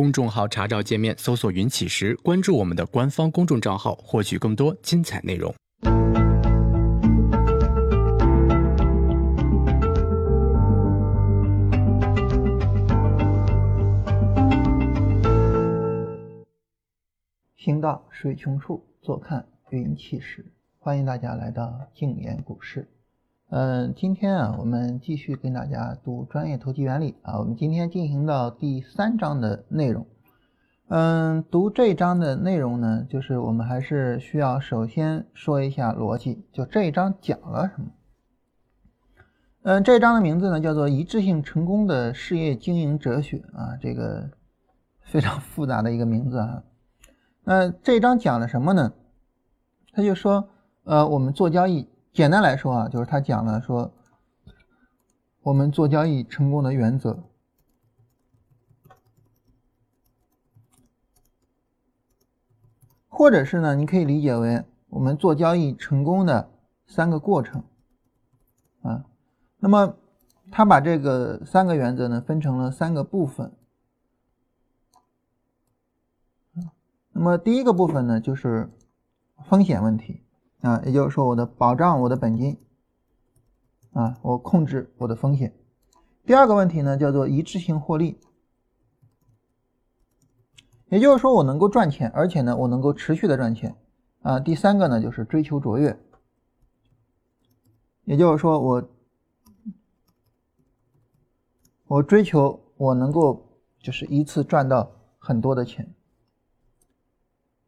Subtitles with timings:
[0.00, 5.54] 公众号查找界面搜索“云起时”，关注我们的官方公众账号，获取更多精彩内容。
[17.56, 20.46] 行到水穷处，坐看云起时。
[20.78, 22.88] 欢迎大家来到静言股市。
[23.52, 27.36] 嗯，今天啊，我们继续跟大家读专业投机原理啊。
[27.40, 30.06] 我们今天进行到第三章的内容。
[30.86, 37.88] 嗯，读这一章的内容呢，就是我们还是需要首先说一下逻辑，就这一章讲了什么。
[39.62, 44.30] 嗯，这一章的名字呢叫做“一致性成功的事业经营哲学”啊，这个
[45.02, 46.62] 非常复杂的一个名字啊。
[47.42, 48.92] 那这一章讲了什么呢？
[49.92, 50.48] 他就说。
[50.84, 53.92] 呃，我们做交易，简单来说啊，就是他讲了说，
[55.42, 57.22] 我们做交易成功的原则，
[63.08, 66.50] 或者是呢，你可以理解为我们做交易成功的
[66.86, 67.64] 三个过程
[68.82, 69.06] 啊。
[69.58, 69.96] 那么
[70.50, 73.52] 他把这个三个原则呢，分成了三个部分。
[77.12, 78.68] 那么第一个部分呢，就是
[79.44, 80.24] 风险问题。
[80.60, 82.58] 啊，也就是说，我的保障我的本金，
[83.92, 85.54] 啊，我控制我的风险。
[86.24, 88.20] 第二个问题呢，叫做一致性获利，
[90.88, 93.74] 也就是说，我能够赚钱，而且呢，我能够持续的赚钱。
[94.22, 95.98] 啊，第三个呢，就是追求卓越，
[98.04, 98.90] 也就是说，我
[101.86, 105.94] 我追求我能够就是一次赚到很多的钱。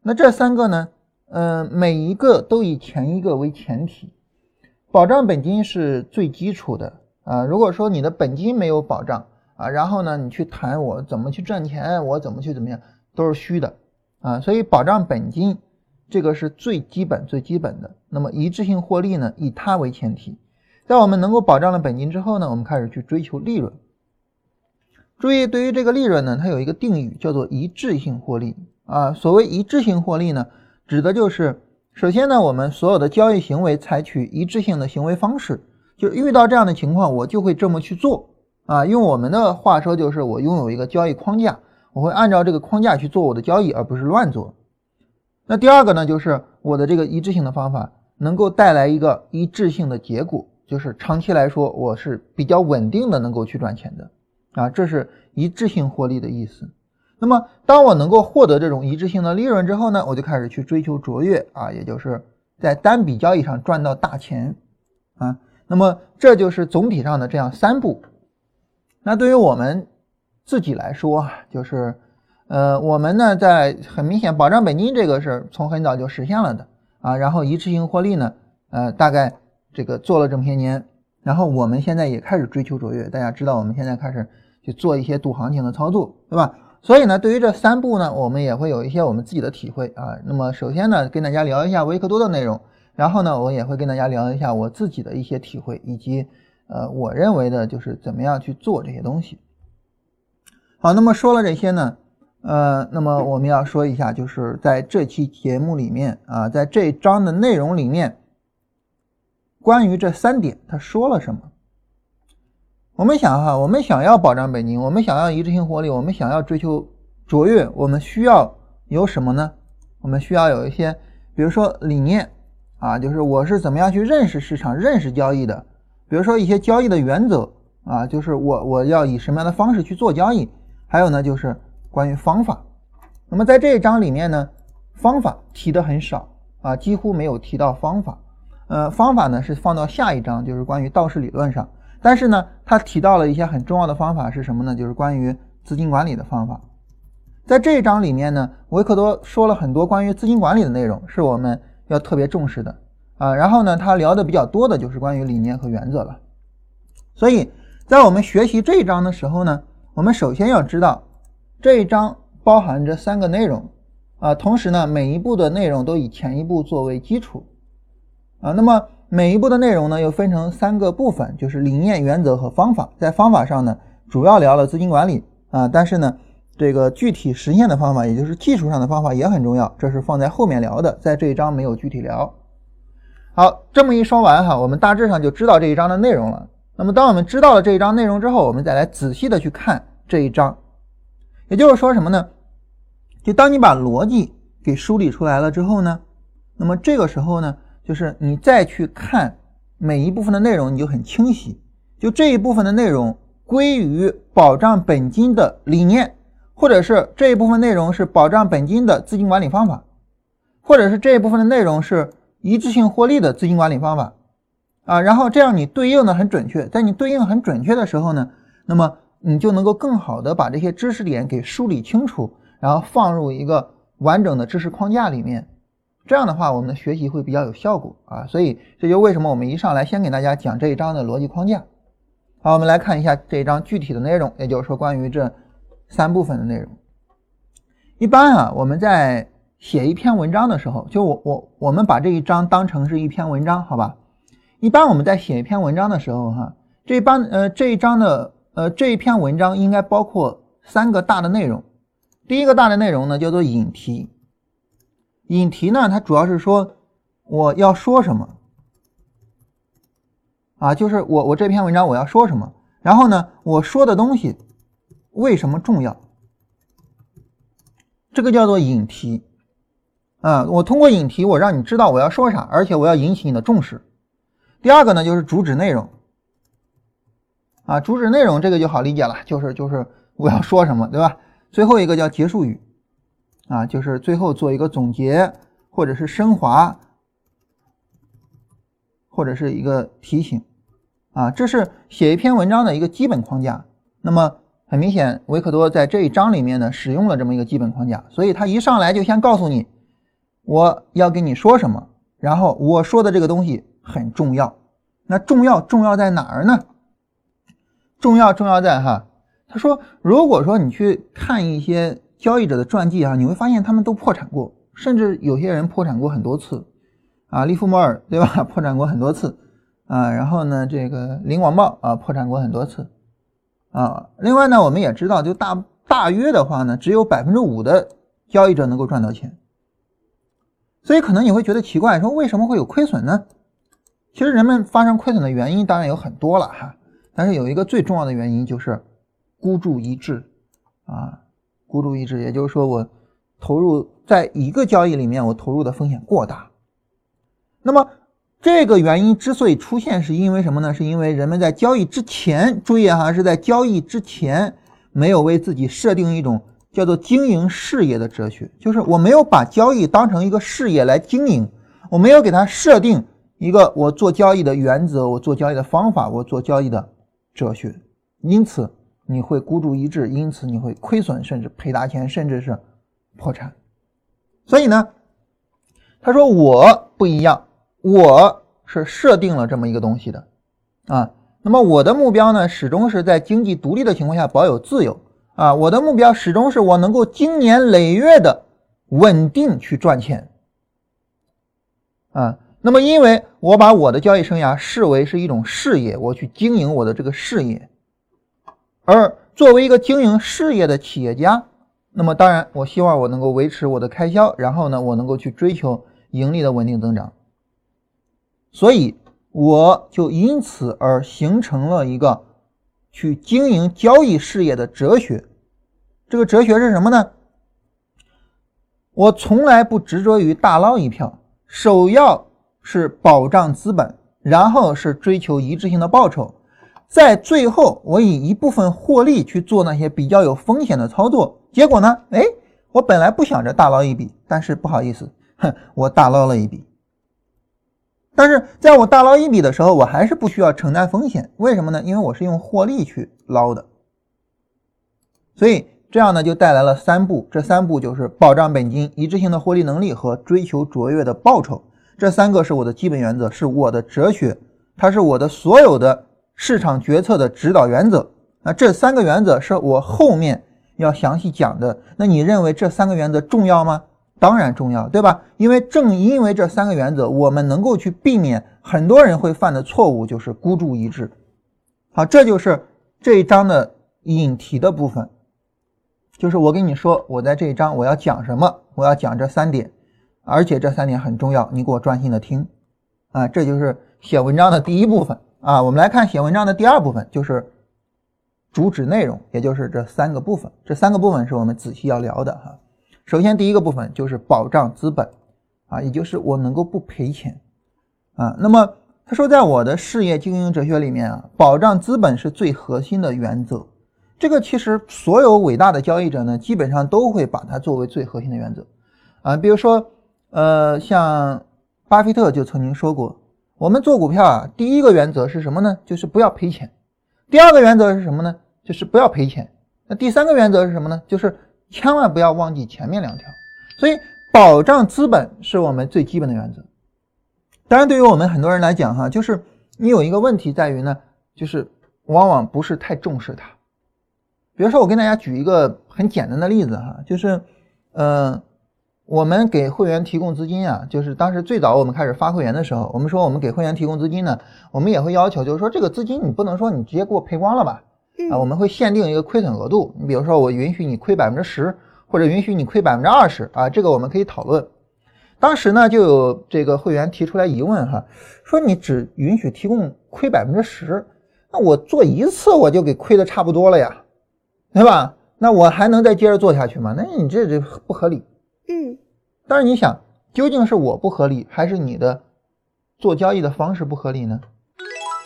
[0.03, 0.89] 那这三个呢？
[1.35, 4.13] 嗯，每一个都以前一个为前提，
[4.91, 7.43] 保障本金是最基础的啊。
[7.43, 12.79] 如果说你的本金没有保障啊，然后呢，你去谈我怎么去赚钱，我怎么去怎么样，
[13.15, 13.73] 都是虚的
[14.19, 14.39] 啊。
[14.41, 15.57] 所以保障本金
[16.07, 17.89] 这个是最基本最基本的。
[18.09, 20.37] 那么一致性获利呢，以它为前提，
[20.85, 23.73] 在我们能够保障了本金之后呢，我们开始去追求利润。
[25.17, 28.55] 注意，对于这个利润呢，它有一个定语叫做一致性获利
[28.85, 29.13] 啊。
[29.13, 30.45] 所谓一致性获利呢？
[30.93, 31.59] 指的就是，
[31.93, 35.59] 首先呢，我们所有的交易行为采取一致性的行为方式，
[35.97, 38.29] 就遇到这样的情况，我就会这么去做
[38.67, 38.85] 啊。
[38.85, 41.57] 用我们的话说，就是我拥有一个交易框架，
[41.93, 44.53] 我会按照这个框架去做我的交易，而不是乱做。
[45.47, 54.11] 那第二个呢，就是我的这个一致性的方法能够带来一个一致性的结果，就是长期来说我是比较稳定的，能够去赚钱的
[54.61, 54.69] 啊。
[54.69, 56.69] 这是一致性获利的意思。
[57.23, 62.21] 那么，当我能够获得这种一致性的利润之后呢，我就开始去追求卓越啊，也就是
[62.59, 64.53] 在单笔交易上赚到大钱
[65.15, 65.37] 啊。
[65.65, 68.01] 那么，这就是总体上的这样三步。
[69.03, 69.87] 那对于我们
[70.43, 71.95] 自己来说啊，就是
[72.49, 76.67] 呃，我们呢在很明显保障本金这个是从很早就实现了的
[76.99, 77.15] 啊。
[77.15, 78.33] 然后一次性获利呢，
[78.69, 79.33] 呃，大概
[79.73, 80.83] 这个做了这么些年，
[81.21, 83.07] 然后我们现在也开始追求卓越。
[83.07, 84.27] 大家知道，我们现在开始
[84.61, 86.53] 去做一些赌行情的操作，对吧？
[86.83, 90.19] 所以呢，对于这三步呢，我们也会有一些我们自己的体会啊。
[90.25, 92.59] 那么首先呢，跟大家聊一下维克多的内容，
[92.93, 96.27] 然后呢，我也会跟大家聊一下我自己的一些体会，以及
[96.67, 99.39] 呃，我认为的就是怎么样去做这些东西。
[100.79, 101.95] 好，那么说了这些呢，
[102.41, 108.17] 呃，那么我们要说一下，就是在这期节目里面啊，在这章的内容里面，
[109.61, 111.52] 关于这三点他说了什么。
[112.95, 116.87] 我们想哈，我们想要保障本金，我们想要一致性获利，我们想要追求
[117.25, 118.55] 卓越，我们需要
[118.85, 119.51] 有什么呢？
[120.01, 120.95] 我们需要有一些，
[121.35, 122.29] 比如说理念
[122.77, 125.65] 啊，就是我是怎么样去认识市场、认识交易的。
[126.07, 127.51] 比如说一些交易的原则
[127.83, 130.47] 啊，就是我我要以什么样的方式去做交易。
[130.85, 131.59] 还有呢，就是
[131.89, 132.61] 关于方法。
[133.27, 134.47] 那么在这一章里面呢，
[134.93, 136.29] 方法提的很少
[136.61, 138.19] 啊，几乎没有提到方法。
[138.67, 141.67] 呃，方法呢是放到下一章，就是关于道氏理论上。
[142.03, 144.75] 但是呢，他提到了一些很重要的方法是什么呢？
[144.75, 145.33] 就是关于
[145.63, 146.59] 资金管理的方法。
[147.45, 152.75] 在这一章里面呢，维克多说了很多关于资金管理的内容，是我们要特别重视的
[153.17, 153.33] 啊。
[153.33, 156.19] 然后呢，他聊的比较多的就是关于理念和原则了。
[157.15, 157.49] 所以
[157.87, 159.63] 在我们学习这一章的时候呢，
[159.93, 161.03] 我们首先要知道
[161.61, 163.69] 这一章包含着三个内容
[164.19, 167.45] 啊，同时呢，每一步的内容都以前一步作为基础
[168.41, 168.51] 啊。
[168.51, 172.89] 那么每一步的内容呢，又分成三个部分，就是理念、原则和方法。
[172.97, 173.77] 在方法上呢，
[174.09, 176.17] 主要聊了资金管理啊，但是呢，
[176.57, 182.33] 这个具体实现的方法，也就是技术上的方法也很重要，这是放在后面聊的，在这一章没有具体聊。
[183.35, 186.47] 好，这么一说完哈，我们大致上就知道这一章的内容了。
[186.75, 190.57] 那么，当我们知道了这一章内容之后，我们再来仔细的去看这一章。
[191.49, 192.29] 也就是说什么呢？
[193.23, 194.33] 就当你把逻辑
[194.63, 195.99] 给梳理出来了之后呢，
[196.57, 199.37] 那么这个时候呢，就是你再去看
[199.77, 201.59] 每一部分的内容，你就很清晰。
[201.99, 206.15] 就这一部分的内容归于保障本金的理念，
[206.53, 209.83] 或者是这一部分内容是保障本金的资金管理方法，
[210.61, 212.09] 或者是这一部分的内容是
[212.41, 214.13] 一致性获利的资金管理方法。
[214.85, 218.29] 啊，然后这样你对应的很准确，在你对应很准确的时候呢，
[218.65, 223.69] 那么你就能够更好的把这些知识点给梳理清楚，然后放入一个
[223.99, 225.47] 完整的知识框架里面。
[226.05, 228.27] 这样的话，我们的学习会比较有效果啊。
[228.27, 231.63] 所以这就为什么我们一上来先给大家讲这一章的逻辑框架。
[232.41, 235.33] 好，我们来看一下这一章具体的内容，也就是说关于这
[235.87, 236.69] 三部分的内容。
[237.99, 239.29] 一般啊，我们在
[239.59, 243.95] 写一篇文章的时候，就我我我们把这一章当成是一篇文章，好吧？
[244.59, 246.53] 一般我们在写一篇文章的时候，哈，
[246.85, 251.63] 这一般呃这一章的呃这一篇文章应该包括三个大的内容。
[252.27, 254.09] 第一个大的内容呢叫做引题，
[255.27, 256.75] 引题呢它主要是说
[257.23, 258.37] 我要说什么
[260.57, 264.37] 啊，就是我我这篇文章我要说什么，然后呢我说的东西
[265.11, 266.01] 为什么重要，
[268.13, 269.23] 这个叫做引题
[270.21, 270.45] 啊。
[270.45, 273.81] 我通过引题我让你知道我要说啥，而且我要引起你的重视。
[274.61, 275.89] 第二个呢，就是主旨内容
[277.65, 279.85] 啊，主旨内容这个就好理解了，就是就是
[280.15, 281.17] 我要说什么，对吧？
[281.51, 282.61] 最后一个叫结束语
[283.47, 285.33] 啊，就是最后做一个总结，
[285.69, 286.79] 或者是升华，
[289.07, 290.43] 或者是一个提醒
[291.13, 293.65] 啊，这是写一篇文章的一个基本框架。
[294.01, 299.67] 那么很明显，维克多在这一章里面呢，使用了这么一个基本框架，所以他一上来就先告诉你
[300.43, 303.65] 我要跟你说什么，然后我说的这个东西。
[303.85, 304.55] 很重要，
[305.07, 306.57] 那重要重要在哪儿呢？
[307.99, 309.07] 重要重要在哈，
[309.45, 316.65] 他说，如果说你去看一些交易者的传记啊，你会发现他们都破产过，甚至有些人破产过很多次
[317.27, 318.25] 啊，利弗莫尔对吧？
[318.49, 319.37] 破产过很多次
[319.87, 322.89] 啊，然后呢，这个林广茂啊，破产过很多次
[323.73, 324.09] 啊。
[324.19, 327.89] 另外呢，我们也知道，就大大约的话呢，只有百分之五的
[328.29, 329.37] 交易者能够赚到钱，
[330.81, 333.25] 所以可能你会觉得奇怪，说为什么会有亏损呢？
[334.13, 336.73] 其实人们发生亏损的原因当然有很多了哈，
[337.13, 338.81] 但是有一个最重要的原因就是
[339.41, 340.23] 孤注一掷
[340.85, 341.19] 啊，
[341.73, 342.87] 孤注一掷，也就是说我
[343.39, 346.51] 投入在一个交易里面，我投入的风险过大。
[347.63, 347.89] 那么
[348.39, 350.71] 这个原因之所以出现，是因为什么呢？
[350.71, 354.53] 是因为人们在交易之前，注意哈，是在交易之前
[354.91, 356.39] 没有为自己设定一种
[356.71, 361.49] 叫做经营事业的哲学，就是我没有把交易当成一个事业来经营，
[361.89, 363.03] 我没有给它设定。
[363.39, 366.87] 一个我做交易的原则，我做交易的方法，我做交易的
[367.33, 367.73] 哲学，
[368.21, 368.71] 因此
[369.05, 372.57] 你会孤注一掷，因此你会亏损，甚至赔大钱，甚至是
[373.17, 373.53] 破产。
[374.45, 374.87] 所以呢，
[376.01, 377.45] 他说我不一样，
[377.81, 380.27] 我是设定了这么一个东西的
[380.87, 381.11] 啊。
[381.41, 384.99] 那么我的目标呢，始终是在经济独立的情况下保有自由
[385.35, 385.53] 啊。
[385.53, 388.45] 我的目标始终是我能够经年累月的
[388.87, 390.29] 稳定去赚钱
[392.13, 392.37] 啊。
[392.61, 397.69] 那么，因为我把我的交易生涯视为是一种事业，我去经营我的这个事业，
[398.85, 401.45] 而作为一个经营事业的企业家，
[401.91, 407.13] 那么当然，我希望我能够维持我的开销，然后呢，我能够去追求盈利的稳定增长，
[408.51, 408.95] 所以
[409.31, 412.23] 我就因此而形成了一个
[412.91, 415.23] 去经营交易事业的哲学。
[416.09, 417.11] 这个哲学是什么呢？
[418.93, 422.25] 我从来不执着于大捞一票，首要。
[422.65, 426.33] 是保障资本，然后是追求一致性的报酬，
[426.93, 431.97] 在最后我以一部分获利去做那些比较有风险的操作，结果呢？
[432.11, 432.23] 哎，
[432.71, 436.63] 我本来不想着大捞一笔，但是不好意思，哼，我大捞了一笔。
[438.13, 441.81] 但是在我大捞一笔的时候，我还是不需要承担风险，为什么呢？
[441.83, 443.65] 因为我是用获利去捞的。
[445.35, 451.59] 所以这样呢，就带来了三步，这三步就是保障本金、一致性的获利能力和追求卓越的报酬。
[451.97, 454.37] 这三个是我的基本原则，是我的哲学，
[454.77, 458.09] 它是我的所有的市场决策的指导原则。
[458.41, 460.43] 那这三个原则是我后面
[460.75, 461.77] 要详细讲的。
[461.97, 463.83] 那你认为这三个原则重要吗？
[464.19, 465.21] 当然重要，对吧？
[465.35, 471.11] 因为正因为这三个原则，我们能够去避免很多人会犯的错误，就是孤注一掷。
[471.91, 472.65] 好，这就是
[473.01, 475.09] 这一章的引题的部分，
[476.17, 479.69] 就是我跟你说，我在这一章我要讲什么，我要讲这三点。
[480.25, 482.47] 而且这三点很重要，你给我专心的听，
[483.11, 485.61] 啊，这就是写文章的第一部分啊。
[485.61, 487.47] 我们来看写文章的第二部分，就是
[488.51, 490.51] 主旨内容，也就是这三个部分。
[490.65, 492.57] 这三个部分是我们仔细要聊的哈。
[493.05, 495.07] 首先，第一个部分就是保障资本
[495.67, 497.39] 啊，也就是我能够不赔钱
[498.15, 498.35] 啊。
[498.39, 498.67] 那么
[499.05, 503.65] 他说，在我的事业经营哲学里面啊，保障资本是最核心的原则。
[504.17, 508.65] 这个其实所有伟大的交易者呢，基本上都会把它作为最核心的原则
[509.21, 509.35] 啊。
[509.35, 509.85] 比如说，
[510.29, 511.43] 呃，像
[511.89, 513.19] 巴菲特就曾经说过，
[513.57, 515.77] 我们做股票啊，第一个原则是什么呢？
[515.85, 516.71] 就是不要赔钱。
[517.29, 518.35] 第二个原则是什么呢？
[518.63, 519.49] 就是不要赔钱。
[519.87, 521.01] 那第三个原则是什么呢？
[521.07, 521.37] 就是
[521.69, 523.27] 千万不要忘记前面两条。
[523.79, 523.97] 所以，
[524.31, 526.63] 保障资本是我们最基本的原则。
[527.67, 529.43] 当然，对于我们很多人来讲，哈，就是
[529.77, 530.97] 你有一个问题在于呢，
[531.35, 531.67] 就是
[532.05, 533.49] 往往不是太重视它。
[534.55, 537.41] 比如说，我跟大家举一个很简单的例子，哈，就是，
[537.93, 538.41] 呃，
[539.13, 544.39] 我们给会员提供资金啊，就是当时最早我们开始发会员的时候，我们说我们给会员提供资金呢，
[544.71, 547.83] 我们也会要求，就是说这个资金你不能说你直接给我赔光了吧？
[548.31, 554.67] 啊，我们会限定一个亏损额度，你比如说我允许你亏百分之十，或者允许你亏百分之二十啊，这个我们可以讨论。
[555.39, 558.03] 当时呢，就有这个会员提出来疑问哈，
[558.43, 561.05] 说你只允许提供亏百分之十，
[561.51, 563.95] 那我做一次我就给亏的差不多了呀，
[564.73, 565.13] 对吧？
[565.37, 566.95] 那我还能再接着做下去吗？
[566.97, 568.23] 那你这这不合理。
[568.67, 568.97] 嗯。
[569.53, 570.01] 但是你想，
[570.33, 572.23] 究竟是我不合理，还是你的
[572.97, 574.41] 做交易的方式不合理呢？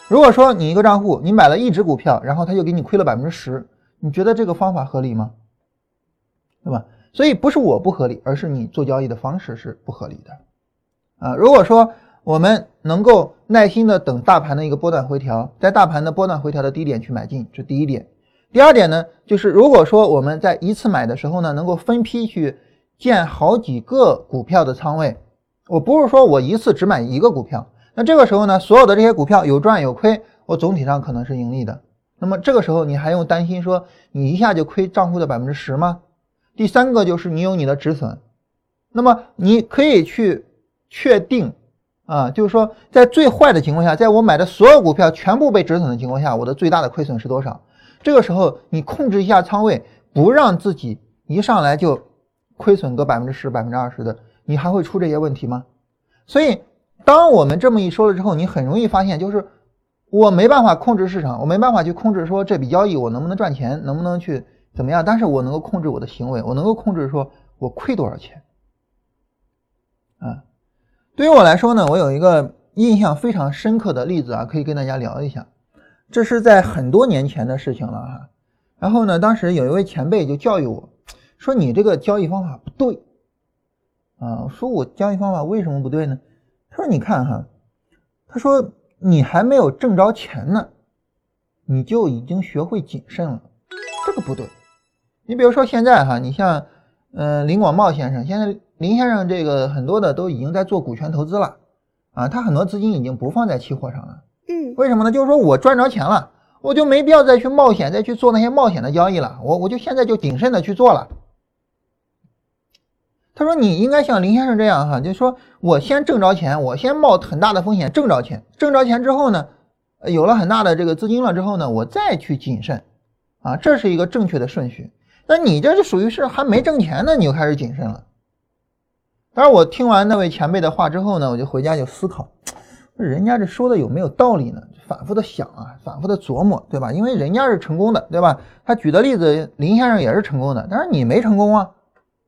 [0.09, 3.65] 如果说你一个账户你买了一只股票，然后他就给你亏了百分之十，
[4.01, 5.31] 你觉得这个方法合理吗？
[6.61, 6.83] 对吧？
[7.13, 11.25] 所以不是我不合理，而是你做交易的方式是不合理的。
[11.25, 11.93] 啊，如果说
[12.25, 18.05] 我们能够耐心的等大盘的一个波段回调，在大盘的波段回调的低点去买进，这第一点。
[18.51, 22.57] 第二点呢，就是如果说我们在一次买的时候呢，能够分批去
[22.97, 25.17] 建好几个股票的仓位，
[25.67, 27.67] 我不是说我一次只买一个股票。
[27.93, 31.81] 那这个时候呢，所有的这些股票有赚有亏，我总体上可能是盈利的。
[32.19, 35.99] 那么这个时候你还用担心说你一下就亏账户的百分之十吗？
[36.55, 38.17] 第三个就是你有你的止损，
[38.91, 40.45] 那么你可以去
[40.89, 41.53] 确定
[42.07, 47.61] 啊，就是说在最坏的情况下，在我买的所有股票全部被止损的情况下，我的最大的亏损是多少？
[48.01, 52.06] 这个时候你控制一下仓位，不让自己一上来就
[52.57, 55.63] 亏损个百分之十、百分之二十的，你还会出这些问题吗？
[56.25, 56.61] 所以。
[57.05, 59.47] 当我们这么一说了之后，你很容易发现，就是
[60.09, 64.43] 我没办法控制市场，我没办法去控制说这笔交易我能不能赚钱，能不能去
[64.75, 68.41] 怎么样，但是我能够控制我的行为，我能够控制说我亏多少钱。
[70.19, 70.43] 啊，
[71.15, 75.47] 对于我来说呢，我有一个印象非常深刻的例子啊，可以跟大家聊一下。
[76.11, 78.29] 这是在很多年前的事情了哈。
[78.79, 80.89] 然后呢，当时有一位前辈就教育我
[81.37, 83.01] 说：“你这个交易方法不对。”
[84.19, 86.17] 啊，说我交易方法为什么不对呢？
[86.71, 87.45] 他说：“你看哈，
[88.27, 90.69] 他说你还没有挣着钱呢，
[91.65, 93.39] 你就已经学会谨慎了，
[94.07, 94.49] 这个不对。
[95.27, 96.65] 你比如说现在哈，你像
[97.13, 101.57] 嗯林广茂先生，现在林先生这个很多的都已经在做股权投资了
[102.13, 104.23] 啊，他很多资金已经不放在期货上了。
[104.49, 105.11] 嗯，为什么呢？
[105.11, 111.07] 就是说我赚着钱了，我就没必要再去冒险，再去做那些冒险的交易了，我我就现在就谨慎的去做了。”
[113.39, 119.45] 他说：“你应该像林先生这样哈，就说我先挣着钱，我先冒很大的风险挣着钱，挣着钱之后呢，
[120.05, 122.81] 有了很大的这个资金了之后呢，我再去谨慎，
[123.43, 124.91] 啊，这是一个正确的顺序。
[125.27, 128.05] 那你这是属于是还没挣钱呢，你就开始谨慎了。
[129.35, 132.27] 当然，我听完那位前辈的话之后呢，我就回家就思考，
[132.95, 134.59] 人家这说的有没有道理呢？
[134.87, 136.91] 反复的想啊，反复的琢磨，对吧？
[136.91, 138.39] 因为人家是成功的，对吧？
[138.65, 141.69] 他举的例子，林先生也是成功的，但是你没成功啊，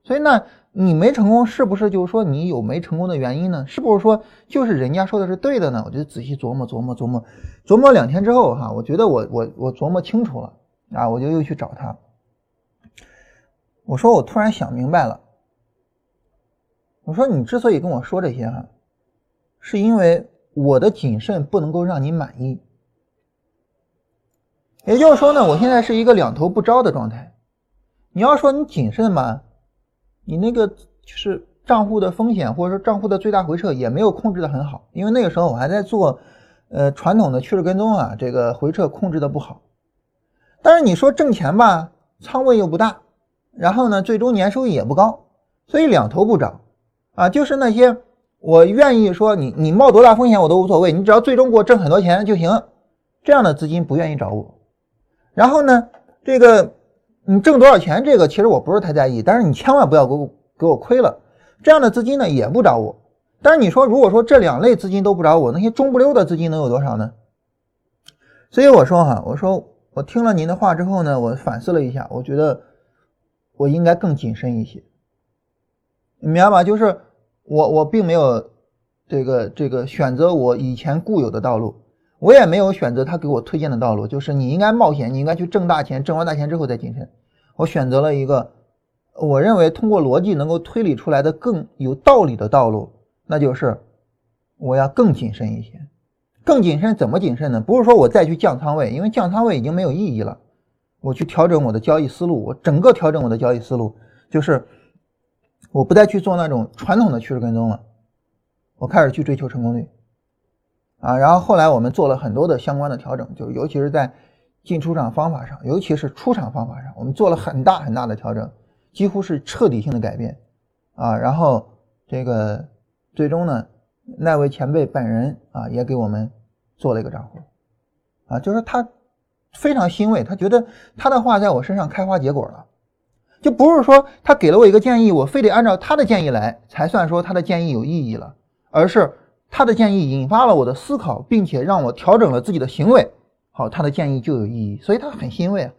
[0.04, 0.44] 所以呢。”
[0.82, 3.66] 你没成功，是不是就是说你有没成功的原因呢？
[3.68, 5.84] 是不是说就是人家说的是对的呢？
[5.86, 7.22] 我就仔细琢磨琢磨琢磨，
[7.66, 10.54] 琢磨两天之后哈，我觉得我我我琢磨清楚了
[10.94, 11.98] 啊，我就又去找他。
[13.84, 15.20] 我说我突然想明白了，
[17.04, 18.66] 我说你之所以跟我说这些哈，
[19.60, 22.58] 是因为我的谨慎不能够让你满意。
[24.86, 27.36] 也就是说呢，我现在是一个两头不招的状态。
[28.14, 29.44] 你要说你谨慎吧？
[30.30, 30.76] 你那个就
[31.16, 36.20] 是账户的风险，或者说账户的最大回撤也没有控制的很好，因为那个时候我还在做，
[36.70, 39.60] 呃，传统的趋势跟踪啊，这个回撤控制的不好。
[40.62, 41.90] 但是你说挣钱吧，
[42.22, 42.96] 仓位又不大，
[43.58, 45.20] 然后呢，最终年收益也不高，
[45.66, 46.62] 所以两头不着
[47.16, 47.28] 啊。
[47.28, 47.98] 就是那些
[48.38, 52.62] 我愿意说你你冒多大风险我都无所谓，你只要最终给我挣很多钱就行，
[53.24, 54.54] 这样的资金不愿意找我。
[55.34, 55.90] 然后呢，
[56.24, 56.76] 这个。
[57.32, 58.04] 你挣多少钱？
[58.04, 61.16] 这个其实我不是太在意，但是你千万不要给我给我亏了。
[61.62, 63.00] 这样的资金呢也不找我。
[63.40, 67.14] 但是你说，如果说这两类资金都不找我，那些中不溜的资金能有多少呢？
[68.50, 72.60] 所以我说哈，我说我听了您的话之后呢，我反思了一下，我觉得
[73.58, 74.84] 我应该更谨慎一些，
[76.20, 76.64] 你明白吧？
[76.64, 77.00] 就是
[77.44, 78.44] 我我并没有
[79.08, 81.76] 这个这个选择我以前固有的道路，
[82.18, 87.08] 我也没有选择他给我推荐的道路，就是你应该冒险，你应该去挣大钱，挣完大钱之后再谨慎。
[87.60, 88.54] 我选择了一个
[89.16, 92.90] 我认为通过逻辑能够推理出来的更有道理的道路，
[93.26, 93.78] 那就是
[94.56, 95.74] 我要更谨慎一些。
[96.46, 97.60] 更谨慎怎么谨慎呢？
[97.60, 100.38] 不是说我再去降仓位，因为降仓位已经没有意义了。
[101.02, 103.94] 我去调整我的交易思路，我整个调整我的交易思路，
[104.30, 104.66] 就是
[105.74, 107.82] 我不再去做那种传统的趋势跟踪了，
[108.78, 109.86] 我开始去追求成功率
[111.02, 111.18] 啊。
[111.18, 114.14] 然后后来我们做了很多的相关的调整，就尤其是在
[114.64, 118.50] 进出场方法上，尤其是出场方法上，我们做了很大很大的调整，
[118.94, 120.38] 几乎是彻底性的改变
[120.96, 121.18] 啊。
[121.18, 121.70] 然后
[122.08, 122.64] 这个
[123.16, 123.66] 最终呢，
[124.18, 126.30] 那位前辈本人啊也给我们。
[126.82, 127.40] 做了一个账户，
[128.28, 128.88] 啊，就是他
[129.52, 132.66] 非常欣慰，他觉得他的话在我身上开花结果了，
[133.42, 138.34] 就不是说他给了我一个建议，我非得按照他的建议来才算说他的建议有意义了，
[138.72, 139.14] 而是
[139.50, 143.12] 他的建议引发了我的思考，并且让我调整了自己的行为，
[143.60, 145.70] 好，他的建议就有意义，所以他很欣慰，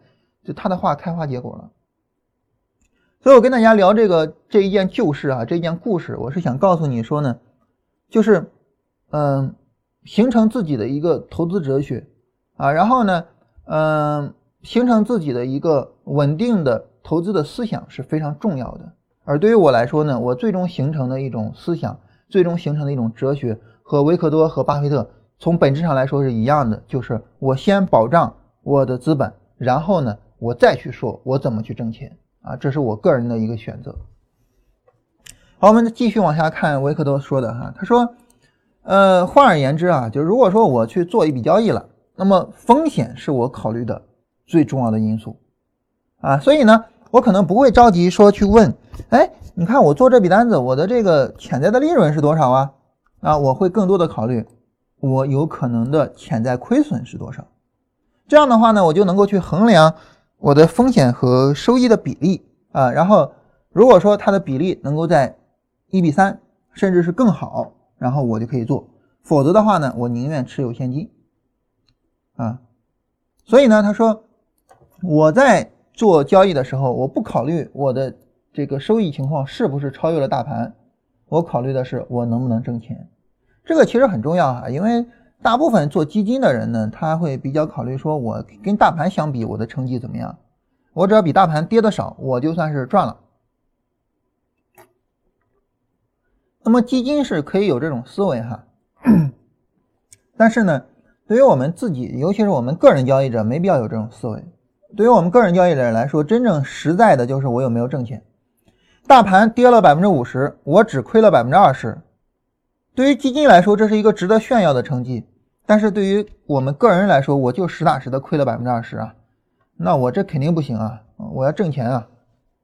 [0.43, 1.71] 就他的话开花结果了。
[3.23, 7.39] 所以我跟大家聊这个这一件旧事啊，这一件故事，我是想告诉你说呢，
[8.07, 8.51] 就是
[9.09, 9.55] 嗯。
[10.03, 12.07] 形成自己的一个投资哲学
[12.57, 13.23] 啊，然后呢，
[13.65, 14.33] 嗯，
[14.63, 18.93] 形成自己的一个稳定的投资的思想是非常重要的。
[19.23, 25.07] 而对于我来说呢，我最终形成的一种思想，最终形成的一种哲学，和维克多和巴菲特
[25.41, 28.31] 从本质上来说是一样的，就是我先保障
[28.61, 33.95] 我的资本，然后呢，我再去说我怎么去挣钱啊，这是我个人的一个选择。
[35.57, 38.13] 好，我们继续往下看维克多说的哈，他说。
[38.83, 44.01] 呃，换而言之啊，就如果说我去做一笔交易了，那么风险是我考虑的
[44.47, 45.39] 最重要的因素
[46.19, 48.73] 啊，所以呢，我可能不会着急说去问，
[49.09, 52.71] 哎，你看我做这笔单子，我的这个潜在的利润是多少啊？
[53.19, 54.43] 啊，我会更多的考虑
[55.01, 57.45] 我有可能的潜在亏损是多少，
[58.29, 59.93] 这样的话呢，我就能够去衡量
[60.37, 63.33] 我的风险和收益的比例啊，然后
[63.71, 65.35] 如果说它的比例能够在
[65.89, 66.39] 一比三，
[66.71, 67.73] 甚至是更好。
[67.97, 68.89] 然后我就可以做，
[69.21, 71.07] 否则的话呢，我宁愿持有现金，
[72.35, 72.59] 啊，
[73.45, 74.23] 所以呢，他说
[75.03, 78.11] 我在做交易的时候，我不考虑我的
[78.51, 80.73] 这个收益情况是不是超越了大盘，
[81.27, 83.07] 我考虑的是我能不能挣钱，
[83.63, 85.05] 这个其实很重要哈，因为
[85.41, 90.37] 大部分做基金的人呢，他会比较考虑说，我跟大盘相比，我的成绩怎么样，
[90.93, 93.17] 我只要比大盘跌的少，我就算是赚了。
[96.63, 98.63] 那么基金是可以有这种思维哈，
[100.37, 100.83] 但是呢，
[101.27, 104.43] 对于我们自己，尤其是我们个人交易者，没必要有这种思维。
[104.95, 108.21] 对于我们个人交易者来说，真正实在的就是我有没有挣钱。
[109.07, 111.97] 大盘跌了百分之五十，我只亏了百分之二十。
[112.93, 115.23] 对于基金来说，这是一个值得炫耀的成绩；
[115.65, 119.15] 但是对于我们个人来说，我就实打实的亏了百分之二十啊，
[119.77, 121.01] 那我这肯定不行啊！
[121.31, 122.07] 我要挣钱啊，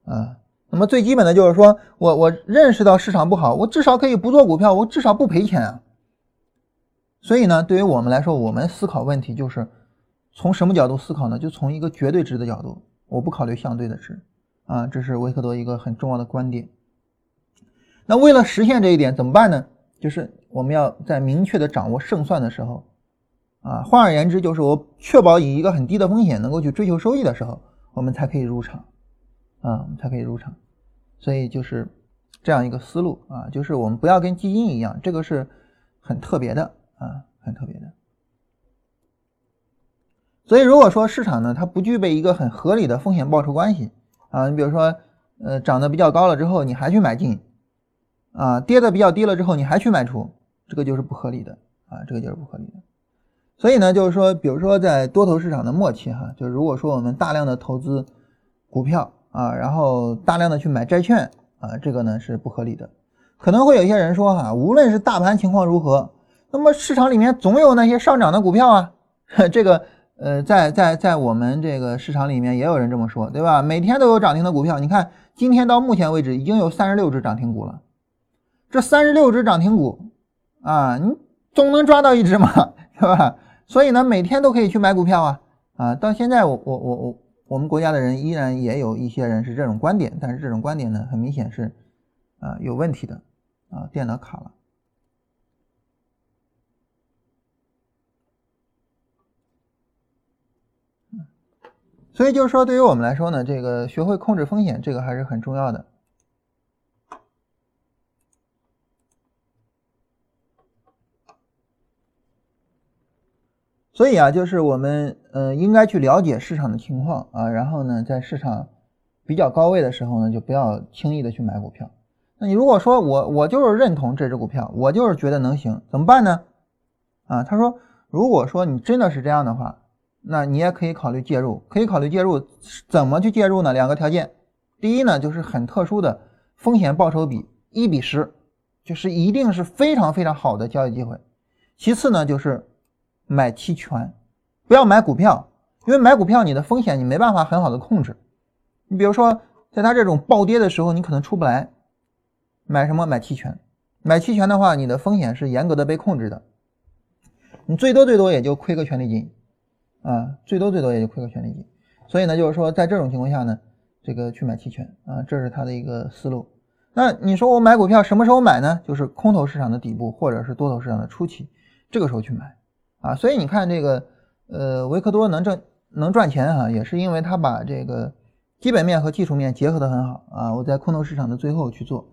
[0.05, 0.37] 啊。
[0.69, 5.81] 那么最基本的就是说，我我认识到市场不好，我至少可以不做股票，我至少不赔钱啊。
[7.21, 9.65] 所以呢，对于我们来说，我们思考问题就是
[10.33, 11.39] 从什么角度思考呢？
[11.39, 14.19] 就从一个绝对值的角度，我不考虑相对的值
[14.65, 14.85] 啊。
[14.87, 16.67] 这是维克多一个很重要的观点。
[18.05, 19.65] 那为了实现这一点怎么办呢？
[19.99, 22.85] 就是我们要在明确的掌握胜算的时候
[23.61, 27.61] 啊，换而言之，就是我确保以一个很低的风险能够去追求收益的时候，
[27.93, 28.85] 我们才可以入场。
[29.61, 30.53] 啊，我们才可以入场，
[31.17, 31.87] 所以就是
[32.43, 35.47] 这样一个思路啊，就是我们不要跟基金一样，这个是
[35.99, 36.63] 很特别的
[36.99, 37.91] 啊，很特别的。
[40.45, 43.89] 所以如果说市场呢，它不具备一个很合理的风险报酬关系
[44.29, 44.95] 啊，你比如说，
[45.43, 47.39] 呃，涨得比较高了之后你还去买进，
[48.37, 50.31] 啊，跌的比较低了之后你还去卖出，
[50.69, 51.51] 这个就是不合理的
[51.89, 52.73] 啊，这个就是不合理的。
[53.57, 58.05] 所以呢，就是说，比如说在多头市场的末期哈，就如果说我们大量的投资
[58.69, 59.11] 股票。
[59.29, 62.89] 啊，然后大量的去买债券啊，这个呢是不合理的。
[63.37, 66.09] 可能会有一些人说哈，无论是大盘情况如何，
[66.49, 68.91] 那么市场里面总有那些上涨的股票啊。
[69.51, 69.83] 这个
[70.17, 73.61] 呃，在在在我们这个市场里面也有人这么说，对吧？
[73.61, 77.79] 每天都有涨停的股票，你看今天到目前为止已经有三十六只涨停股了。
[78.69, 80.11] 这三十六只涨停股
[80.61, 81.15] 啊，你
[81.53, 83.35] 总能抓到一只嘛，是吧？
[83.65, 85.41] 所以呢，每天都可以去买股票啊
[85.75, 85.95] 啊！
[85.95, 87.17] 到现在我我我我。
[87.49, 91.73] 我们国家的人依然也有一些人是这种观点，但是这种观点呢，很明显是
[92.39, 93.21] 啊有问题的
[93.69, 94.51] 啊，电脑卡了。
[102.11, 105.85] 所以就是说，对于我们来说呢，这个学会控制风险，这个还是很重要的。
[113.97, 118.67] 所以啊，就是我们呃应该去了解市场的情况啊，然后呢，在市场
[119.25, 121.89] 比较高位的时候呢，就不要轻易的去买股票。
[122.37, 126.41] 那你如果说我我就是认同这只股票，我就是觉得能行，怎么办呢？
[127.25, 127.73] 啊，他说，
[128.11, 129.79] 如果说你真的是这样的话，
[130.21, 132.39] 那你也可以考虑介入，可以考虑介入，
[132.87, 133.73] 怎么去介入呢？
[133.73, 134.29] 两个条件，
[134.79, 136.19] 第一呢，就是很特殊的
[136.55, 138.31] 风险报酬比一比十，
[138.83, 141.17] 就是一定是非常非常好的交易机会。
[141.75, 142.63] 其次呢，就是。
[143.27, 144.13] 买期权，
[144.67, 145.47] 不要买股票，
[145.85, 148.17] 因为买股票你的风险你没办法很好的控制。
[148.87, 151.69] 你比如说，在它这种暴跌的时候，你可能出不来。
[152.65, 153.05] 买什么？
[153.05, 153.59] 买期权。
[154.01, 156.41] 买期权的话，你的风险是严格的被控制的。
[157.65, 159.29] 你最多最多也就亏个权利金，
[160.01, 161.65] 啊，最多最多也就亏个权利金。
[162.07, 163.59] 所以呢，就是说在这种情况下呢，
[164.01, 166.49] 这个去买期权啊，这是它的一个思路。
[166.93, 168.79] 那你说我买股票什么时候买呢？
[168.85, 171.49] 就是空头市场的底部或者是多头市场的初期，
[171.91, 172.56] 这个时候去买。
[173.07, 174.03] 啊，所以你看这个，
[174.49, 178.13] 呃，维克多能挣能赚钱啊，也是因为他把这个
[178.59, 180.53] 基本面和技术面结合的很好啊。
[180.53, 182.05] 我在空头市场的最后去做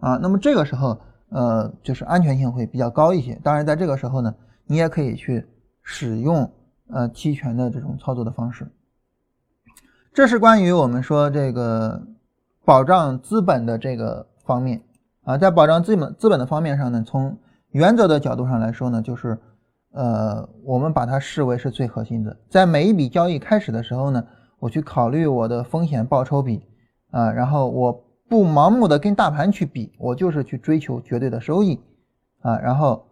[0.00, 3.38] 啊，那么这个时候，呃，就是安全性会比较高一些。
[3.44, 4.34] 当然，在这个时候呢，
[4.66, 5.46] 你也可以去
[5.80, 6.50] 使用
[6.90, 8.66] 呃期权的这种操作的方式。
[10.12, 12.02] 这是关于我们说这个
[12.64, 14.82] 保障资本的这个方面
[15.22, 19.38] 啊，在保障资本资本的方面上呢，从原则的角度上来说呢，就是。
[19.92, 22.34] 呃，我们把它视为是最核心的。
[22.48, 24.26] 在每一笔交易开始的时候呢，
[24.58, 26.66] 我去考虑我的风险报酬比
[27.10, 27.92] 啊，然后我
[28.26, 31.78] 不盲目的跟大盘去比，我就是去追求绝对的收益
[32.40, 32.58] 啊。
[32.58, 33.06] 然后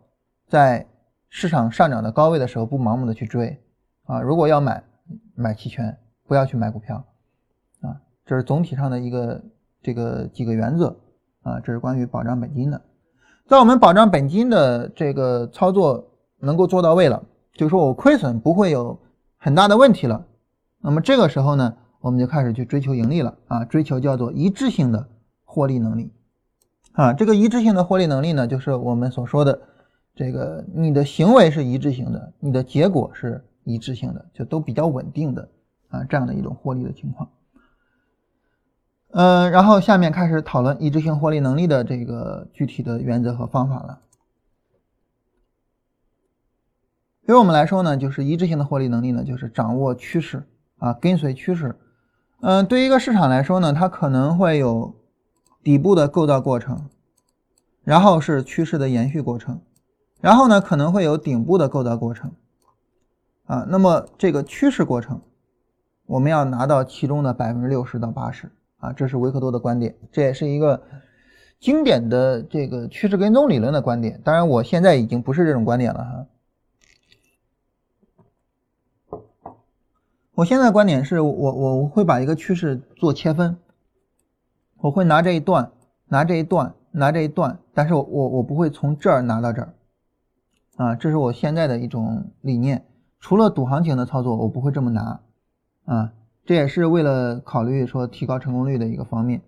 [0.49, 0.87] 在
[1.29, 3.63] 市场上涨的高位的时候，不盲目的去追
[4.05, 4.23] 啊。
[4.23, 4.83] 如果要买，
[5.35, 5.95] 买期权，
[6.27, 6.97] 不要去买股票
[7.83, 8.01] 啊。
[8.25, 9.45] 这是总体上的一个
[9.83, 10.97] 这个几个原则
[11.43, 11.61] 啊。
[11.61, 12.81] 这是关于保障本金的。
[13.47, 16.07] 在我们保障本金的这个操作。
[16.41, 17.23] 能够做到位了，
[17.53, 18.99] 就说我亏损不会有
[19.37, 20.27] 很大的问题了。
[20.81, 25.09] 那么这个时候呢，我们就开始去追求盈利了啊，追求叫做一致性的
[25.45, 26.11] 获利能力
[26.93, 27.13] 啊。
[27.13, 29.61] 这个一致性的获利能力呢，就是我们所说的
[30.15, 35.49] 这个你的行为是一致性的，你的结果是一致性的，就都比较稳定的
[35.91, 37.29] 啊这样的一种获利的情况。
[39.13, 43.99] 嗯，然后下面开始讨论一致性获利能力的这个具体的原则和方法了。
[47.31, 50.43] 对于我们来说呢，就是一致性的获利能力呢，就是掌握趋势
[50.79, 51.77] 啊，跟随趋势。
[52.41, 54.97] 嗯，对于一个市场来说呢，它可能会有
[55.63, 56.89] 底部的构造过程，
[57.85, 59.61] 然后是趋势的延续过程，
[60.21, 62.33] 然后呢可能会有顶部的构造过程
[63.47, 63.65] 啊。
[63.69, 65.21] 那么这个趋势过程，
[66.07, 70.83] 我们要拿到其中的百分之六十到八十啊，这是维克多的观点，这也是一个
[71.61, 74.21] 经典的这个趋势跟踪理论的观点。
[74.25, 76.27] 当然，我现在已经不是这种观点了哈。
[80.41, 83.59] 我现在观点是我我我会把一个趋势做切分，
[84.79, 85.71] 我会拿这一段，
[86.09, 89.75] 拿这一段，拿这一段，但是我我我不会从这儿拿到这儿，
[90.77, 92.87] 啊，这是我现在的一种理念。
[93.19, 95.21] 除了赌行情的操作，我不会这么拿，
[95.85, 96.13] 啊，
[96.47, 99.43] 这也是为了考虑说提高成功率的一个方面，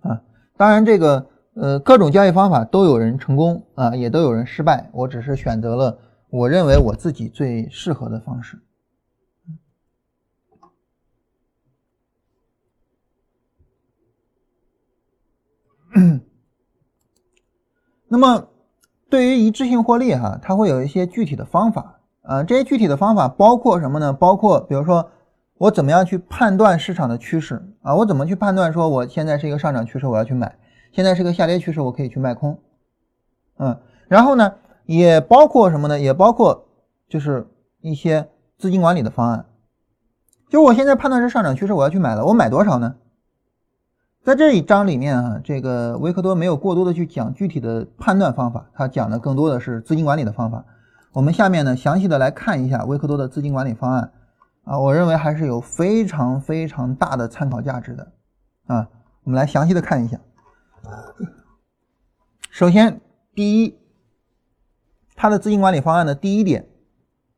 [0.00, 0.22] 啊，
[0.56, 5.98] 当然这个呃各种交易方法都有人成功啊，也都有人失败，我只是选择了
[6.30, 8.58] 我认为我自己最适合的方式。
[18.08, 18.48] 那么，
[19.08, 22.42] 对于一致性获利哈，它会有一些具体的方法啊。
[22.42, 24.12] 这些具体的方法包括什么呢？
[24.12, 25.10] 包括比如说，
[25.58, 27.94] 我怎么样去判断市场的趋势啊？
[27.94, 30.48] 我怎么去判断说我现在是一个上涨趋势，我要去买；
[30.92, 32.58] 现在是个下跌趋势，我可以去卖空。
[33.58, 34.54] 嗯，然后呢，
[34.86, 36.00] 也包括什么呢？
[36.00, 36.68] 也包括
[37.08, 37.46] 就是
[37.80, 39.46] 一些资金管理的方案。
[40.48, 42.96] 就我现在判断是上涨趋势，我要去买了，我买多少呢？
[44.22, 50.62] 在这一章里面啊，这个维克多没有过多的去讲具体的判断方法，他讲的更多的是资金管理的方法。
[51.12, 54.12] 我们下面呢详细的来看一下维克多的资金管理方案
[54.64, 58.12] 啊，我认为还是有非常非常大的参考价值的
[58.66, 58.88] 啊。
[59.24, 60.20] 我们来详细的看一下。
[62.50, 63.00] 首先，
[63.34, 63.78] 第一，
[65.16, 66.68] 他的资金管理方案的第一点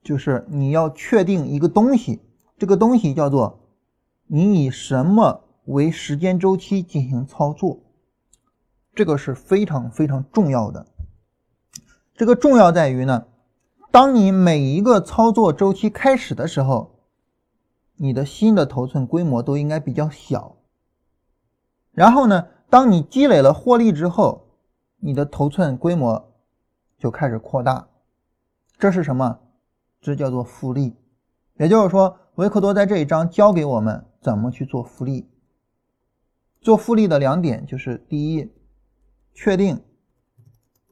[0.02, 2.20] 就是你要确定一个东西，
[2.58, 3.60] 这个东西叫做
[4.26, 5.44] 你以什么。
[5.66, 7.78] 为时间周期进行操作，
[8.94, 10.86] 这个是非常非常重要的。
[12.14, 13.26] 这个重要在于呢，
[13.90, 16.98] 当你每一个操作周期开始的时候，
[17.96, 20.56] 你的新的头寸规模都应该比较小。
[21.92, 24.48] 然后呢，当你积累了获利之后，
[24.98, 26.32] 你的头寸规模
[26.98, 27.88] 就开始扩大。
[28.78, 29.38] 这是什么？
[30.00, 30.96] 这叫做复利。
[31.54, 35.28] 也就是说，维克多在这一章教给我们怎么去做复利。
[36.62, 38.50] 做复利的两点就是：第一，
[39.34, 39.82] 确定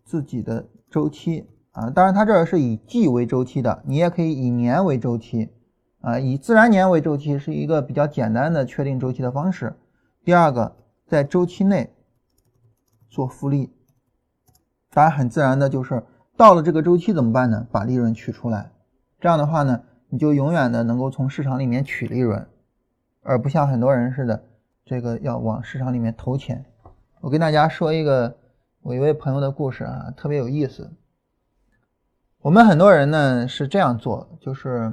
[0.05, 5.49] 自己的周期啊，当然它这儿是以季为周期的，你也可以以年为周期
[6.01, 9.75] 啊，以自然年为周期是一个比较简单的确定周期的方式。
[10.23, 10.77] 第二个。
[11.11, 11.93] 在周期内
[13.09, 13.73] 做复利，
[14.93, 16.05] 当然很自然的就是
[16.37, 17.67] 到了这个周期怎么办呢？
[17.73, 18.71] 把利润取出来，
[19.19, 22.47] 这样的话呢，你就永远的能够从市场里面取利润，
[23.23, 24.45] 而不像很多人似的，
[24.85, 26.65] 这个要往市场里面投钱。
[27.21, 28.37] 我跟大家说一个
[28.83, 30.91] 我一位朋友的故事啊，特别有意思。
[32.41, 34.93] 我们很多人呢是这样做，就是，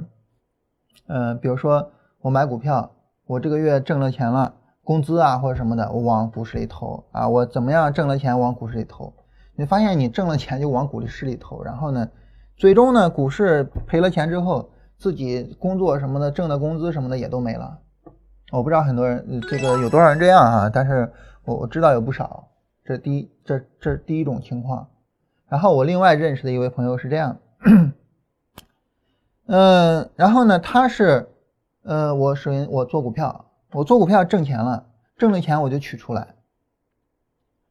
[1.06, 2.94] 呃，比如说我买股票，
[3.26, 4.54] 我这个月挣了钱了。
[4.84, 9.12] 工资啊或者什么的，我往股市里投啊，我怎么样挣了钱往股市里投？
[9.54, 12.08] 你发现你挣了钱就往股市里投，然后呢，
[12.56, 17.78] 最终呢股市赔了钱之后，自己工作什么的挣的工资什么的也都没了。
[18.50, 21.12] 我不知道很多人这个有多少人这样啊，但是
[21.44, 22.48] 我我知道有不少。
[22.84, 24.88] 这第一，这这第一种情况。
[25.48, 27.38] 然后我另外认识的一位朋友是这样，
[29.46, 31.28] 嗯，然后呢他是，
[31.82, 33.44] 呃，我首先我做股票。
[33.72, 34.86] 我做股票挣钱了，
[35.18, 36.36] 挣了钱我就取出来，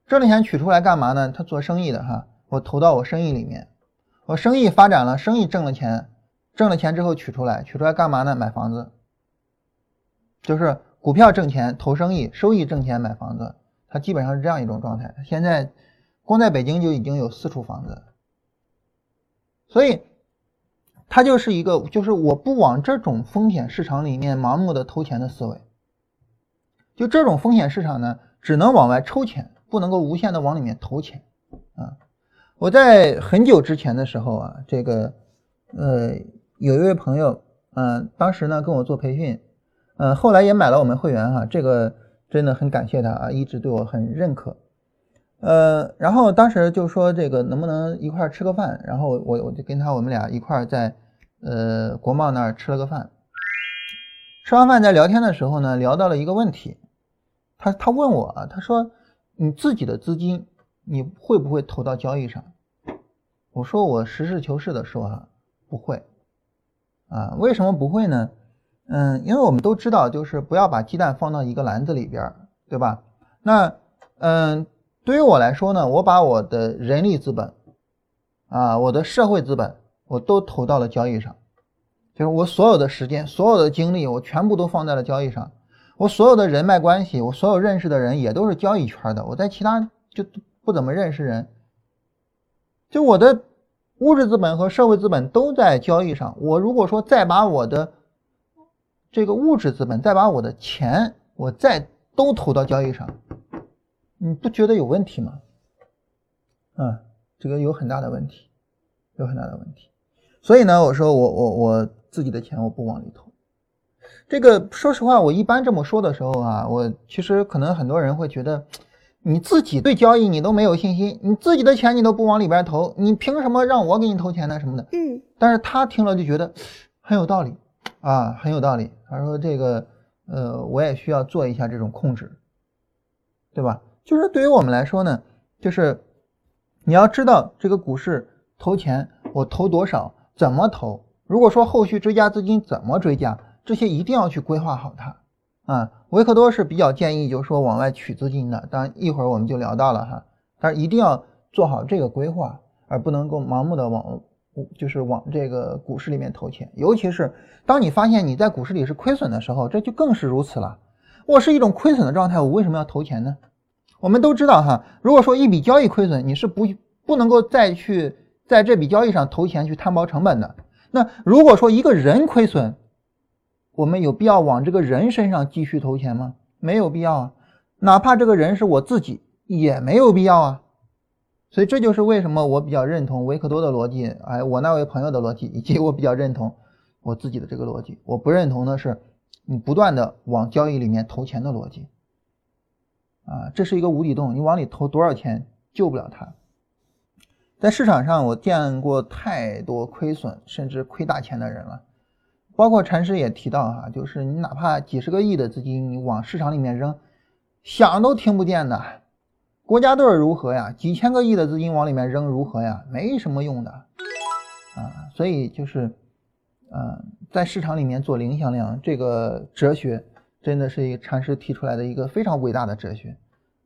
[0.06, 1.34] 挣了钱取出来干嘛呢？
[1.36, 3.68] 他做生意的哈，我投到我生意里面，
[4.28, 6.08] 我生意发展了，生意挣了钱，
[6.54, 8.36] 挣了钱之后取出来，取出来干嘛呢？
[8.36, 8.92] 买房子，
[10.48, 13.54] 就是股票挣钱投生意，收益挣钱买房子，
[13.88, 15.14] 他基本上是这样一种状态。
[15.26, 15.70] 现在
[16.24, 18.02] 光在北京就已经有四处房子，
[19.68, 20.02] 所以。
[21.10, 25.62] 他就是一个，就是我不往这种风险市场里面盲目的投钱的思维。
[26.98, 31.24] 就这种风险市场呢，只能往外抽钱，不能够无限的往里面投钱
[31.76, 31.96] 啊！
[32.58, 35.14] 我在很久之前的时候啊，这个
[35.78, 36.12] 呃
[36.58, 37.42] 有一位朋友，
[37.76, 39.42] 嗯，当时呢跟我做培训，
[39.98, 41.96] 嗯，后来也买了我们会员哈，这个
[42.30, 44.56] 真的很感谢他啊，一直对我很认可。
[45.40, 50.96] 呃，然后当时就说这个能不能一块吃个饭，然后我我就跟他我们俩一块在
[51.42, 53.10] 呃国贸那儿吃了个饭。
[54.46, 56.78] 吃完饭在聊天的时候呢，聊到了一个问题。
[57.58, 58.92] 他他问我啊，他说
[59.36, 60.48] 你自己的资金
[60.86, 62.44] 你会不会投到交易上？
[63.52, 65.28] 我说我实事求是的说哈，
[65.68, 66.04] 不会
[67.10, 67.36] 啊。
[67.40, 68.30] 为什么不会呢？
[68.90, 72.34] 嗯，因为我们都知道，就是不要把鸡蛋放到一个篮子里边，
[72.70, 73.02] 对吧？
[73.44, 73.74] 那
[74.20, 74.66] 嗯，
[75.04, 77.54] 对于我来说呢，我把我的人力资本
[78.50, 79.76] 啊，我的社会资本，
[80.08, 81.36] 我都投到了交易上，
[82.16, 85.52] 就是我所有的时间、所有的精力，我全部都放在了交易上。
[85.98, 89.26] 我所有的人脉关系，我所有认识的人也都是交易圈的。
[89.26, 90.24] 我在其他就
[90.64, 91.48] 不怎么认识人，
[92.90, 93.42] 就我的
[94.00, 96.38] 物质资本和社会资本都在交易上。
[96.40, 97.92] 我如果说再把我的
[99.18, 103.10] 这个物质资本，再把我的钱，我再都投到交易上，
[104.20, 105.40] 你不觉得有问题吗？
[106.76, 107.00] 啊，
[107.40, 108.48] 这个有很大的问题，
[109.16, 109.90] 有很大的问题。
[110.44, 113.26] 所以呢，我说我我我自己的钱我不往里投。
[114.30, 118.64] 这个说实话，我一般这么说的时候啊，我其实可能很多人会觉得，
[119.24, 124.60] 你自己对交易你都没有信心，你自己的钱你都不往里边投，你凭什么让我给你投钱呢？
[124.60, 124.86] 什么的。
[124.92, 125.20] 嗯。
[125.40, 126.54] 但是他听了就觉得
[127.02, 127.56] 很有道理
[128.08, 128.90] 啊，很有道理。
[129.10, 129.86] 他说这个，
[130.28, 132.32] 呃，我也需要做一下这种控制，
[133.54, 133.82] 对吧？
[134.06, 135.22] 就是对于我们来说呢，
[135.60, 136.02] 就是
[136.86, 138.26] 你要知道这个股市
[138.58, 141.04] 投钱，我投多少，怎么投？
[141.26, 143.38] 如果说后续追加资金怎么追加？
[143.66, 145.18] 这些一定要去规划好它，
[145.66, 148.70] 啊，维克多是比较建议，就是说往外取资金的。
[148.72, 150.26] 当然一会儿我们就聊到了哈，
[150.62, 154.22] 但是一定要做好这个规划，而不能够盲目的往，
[154.78, 156.70] 就是往这个股市里面投钱。
[156.76, 157.34] 尤其是
[157.66, 160.78] 当你发现你在股市里是亏损的时候，这就更是如此了。
[161.26, 163.36] 我是一种亏损的状态，我为什么要投钱呢？
[164.00, 166.68] 我们都知道哈，如果说一笔交易亏损，你是不
[167.06, 168.16] 不能够再去
[168.46, 170.56] 在这笔交易上投钱去摊薄成本的。
[170.92, 172.76] 那如果说一个人亏损，
[173.74, 176.36] 我们有必要往这个人身上继续投钱吗？
[176.60, 177.32] 没有必要啊，
[177.80, 180.62] 哪怕这个人是我自己，也没有必要啊。
[181.50, 186.54] 所以这就是为什么我比较认同维克多的逻辑，哎，我那位朋友的逻辑，以及我比较认同
[187.02, 187.98] 我自己的这个逻辑。
[188.04, 189.02] 我不认同的是
[189.46, 191.88] 你不断的往交易里面投钱的逻辑，
[193.26, 196.34] 啊，这是一个无底洞，你往里投多少钱救不了它。
[197.60, 201.82] 在市场上，我见过太多亏损甚至亏大钱的人了。
[202.56, 206.94] 包括禅师也提到哈，就是你哪怕几十个亿的资金你往市场里面扔，
[207.64, 208.84] 想都听不见的。
[209.68, 210.72] 国家队如何呀？
[210.72, 212.82] 几千个亿的资金往里面扔如何呀？
[212.90, 215.12] 没什么用的啊。
[215.14, 215.92] 所以就是，
[216.72, 220.02] 嗯，在市场里面做零向量，这个哲学
[220.42, 223.14] 真的是一个禅师提出来的一个非常伟大的哲学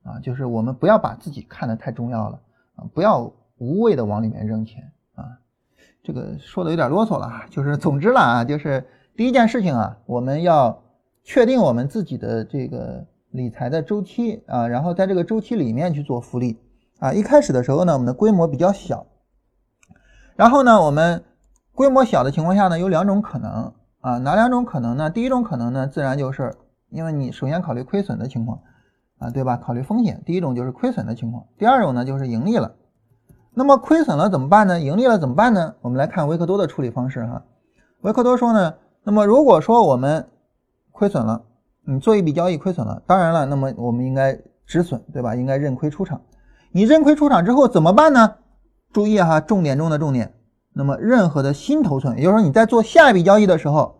[0.01, 0.17] 啊。
[0.19, 2.41] 就是我们不要把自己看得太重要了
[2.77, 5.37] 啊，不要无谓的往里面扔钱啊。
[6.01, 7.45] 这个说的有点啰嗦了。
[7.51, 8.83] 就是总之了啊，就是
[9.15, 10.81] 第一件事情啊，我们要
[11.23, 13.05] 确定我们自己的这个。
[13.31, 16.59] 理财的周期啊，然后在这个周期里面去做复利
[16.99, 17.13] 啊。
[17.13, 19.05] 一开始的时候呢，我们的规模比较小，
[20.35, 21.23] 然后呢，我们
[21.73, 25.09] 规模小的情况下呢，有两种可能啊，哪两种可能呢？
[25.09, 26.53] 第一种可能呢，自然就是
[26.89, 28.59] 因为你首先考虑亏损的情况
[29.17, 29.55] 啊，对吧？
[29.55, 32.75] 考虑风险，第一种就是亏损的情况，第二种呢就是盈利了。
[33.53, 34.79] 那么亏损了怎么办呢？
[34.79, 35.75] 盈利了怎么办呢？
[35.81, 37.45] 我们来看维克多的处理方式哈。
[38.01, 40.27] 维克多说呢，那么如果说我们
[40.91, 41.43] 亏损了。
[41.83, 45.35] 你做一笔交易亏损了，当然了，那么我们应该止损，对吧？
[45.35, 46.21] 应该认亏出场。
[46.71, 48.35] 你认亏出场之后怎么办呢？
[48.93, 50.33] 注意哈，重点中的重点。
[50.73, 53.95] 那么任何的新头寸，也就是说你在做下一笔交易的时候，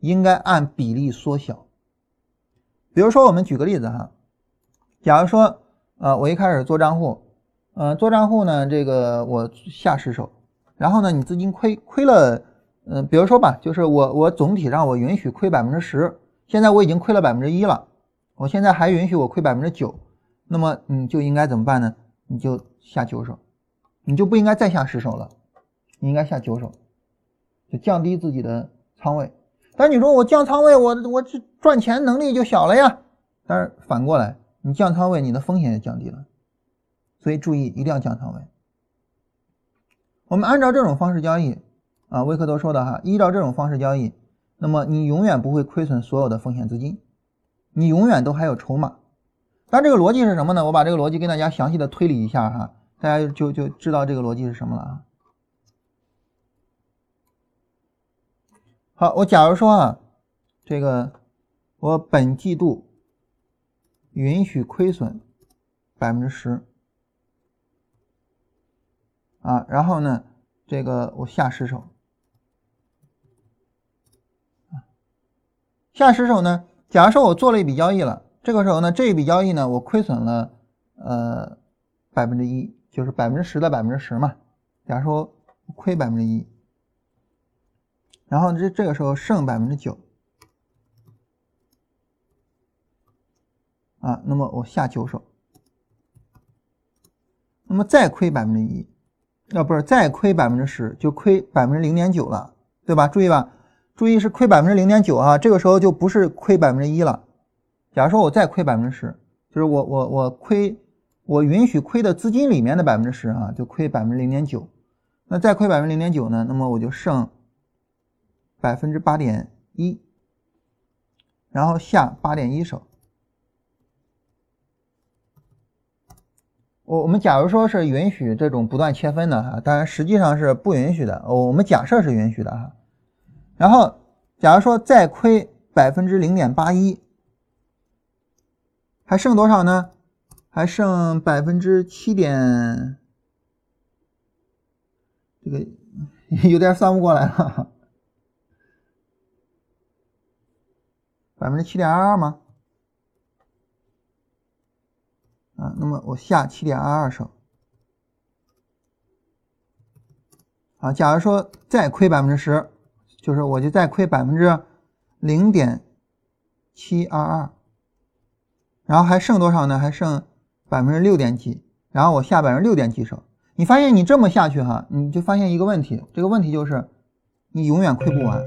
[0.00, 1.66] 应该按比例缩小。
[2.94, 4.10] 比如说，我们举个例子哈，
[5.02, 5.60] 假如说，
[5.98, 7.20] 呃，我一开始做账户，
[7.74, 10.32] 呃，做账户呢，这个我下十手，
[10.76, 12.42] 然后呢，你资金亏亏了，
[12.86, 16.18] 嗯，比如说吧，就是我我总体上我允许亏百分之十。
[16.46, 17.88] 现在我已经亏了百分之一了，
[18.36, 19.98] 我现在还允许我亏百分之九，
[20.46, 21.94] 那么你就应该怎么办呢？
[22.26, 23.38] 你就下九手，
[24.04, 25.28] 你就不应该再下十手了，
[25.98, 26.72] 你应该下九手，
[27.70, 29.32] 就降低自己的仓位。
[29.76, 32.98] 但你说我降仓位，我我这赚钱能力就小了呀？
[33.46, 36.24] 但是反过来，你降仓位，你的风险也降低了。
[37.20, 38.40] 所以注意，一定要降仓位。
[40.28, 41.58] 我们按照这种方式交易
[42.08, 44.12] 啊，威克多说的哈，依照这种方式交易。
[44.58, 47.00] 那么你永远不会亏损所有的风险资金，
[47.72, 48.98] 你永远都还有筹码。
[49.68, 50.64] 但这个逻辑是什么呢？
[50.64, 55.02] 我把这个逻辑跟大家详细的推理一下哈，大家就就知道这个逻辑是什么了啊。
[58.94, 59.98] 好，我假如说啊，
[60.64, 61.20] 这个
[61.78, 62.88] 我本季度
[64.12, 65.20] 允许亏损
[65.98, 66.64] 百分之十
[69.42, 70.24] 啊，然后呢，
[70.66, 71.88] 这个我下十手。
[75.96, 76.62] 下十手呢？
[76.90, 80.52] 假如说我做了一笔交易了，这个时候呢，这一笔交易呢，我亏损了，
[80.96, 81.56] 呃，
[82.12, 84.34] 百分之一，就是百分之十的百分之十嘛。
[84.86, 85.34] 假如说
[85.74, 86.46] 亏百分之一，
[88.28, 89.98] 然后这这个时候剩百分之九，
[94.00, 95.24] 啊，那么我下九手，
[97.62, 98.86] 那么再亏百分之一，
[99.54, 102.54] 啊，不是再亏百分之十，就亏百分之零点九了，
[102.84, 103.08] 对吧？
[103.08, 103.50] 注意吧。
[103.96, 107.24] 注意是亏百分之零点九啊，这个时候就不是亏百分之一了。
[107.92, 109.18] 假如说我再亏百分之十，
[109.50, 110.78] 就是我我我亏
[111.24, 114.68] 我允许亏的资金里面的百分之十啊，就亏百分之零点九。
[115.28, 116.44] 那再亏百分之零点九呢？
[116.46, 117.28] 那么我就剩
[118.60, 119.98] 百分之八点一，
[121.50, 122.86] 然后下八点一手。
[126.84, 131.24] 我我们假如说是允许这种不断切分的哈，当然实际上是不允许的。
[131.26, 132.72] 我们假设是允许的哈。
[133.56, 134.00] 然后，
[134.38, 137.00] 假如说再亏百分之零点八一，
[139.04, 139.90] 还剩多少呢？
[140.50, 142.98] 还剩百分之七点，
[145.42, 145.66] 这个
[146.48, 147.70] 有点算不过来了，
[151.36, 152.40] 百分之七点二二吗？
[155.56, 157.30] 啊，那么我下七点二二手。
[160.78, 162.70] 啊，假如说再亏百分之十。
[163.26, 164.56] 就是我就再亏百分之
[165.18, 165.82] 零点
[166.72, 167.50] 七二二，
[168.84, 169.80] 然后还剩多少呢？
[169.80, 170.22] 还剩
[170.68, 171.60] 百分之六点几，
[171.90, 173.24] 然后我下百分之六点几手。
[173.56, 176.88] 你发现你这么下去哈，你就发现一个问题，这个问题就是
[177.50, 178.44] 你永远亏不完。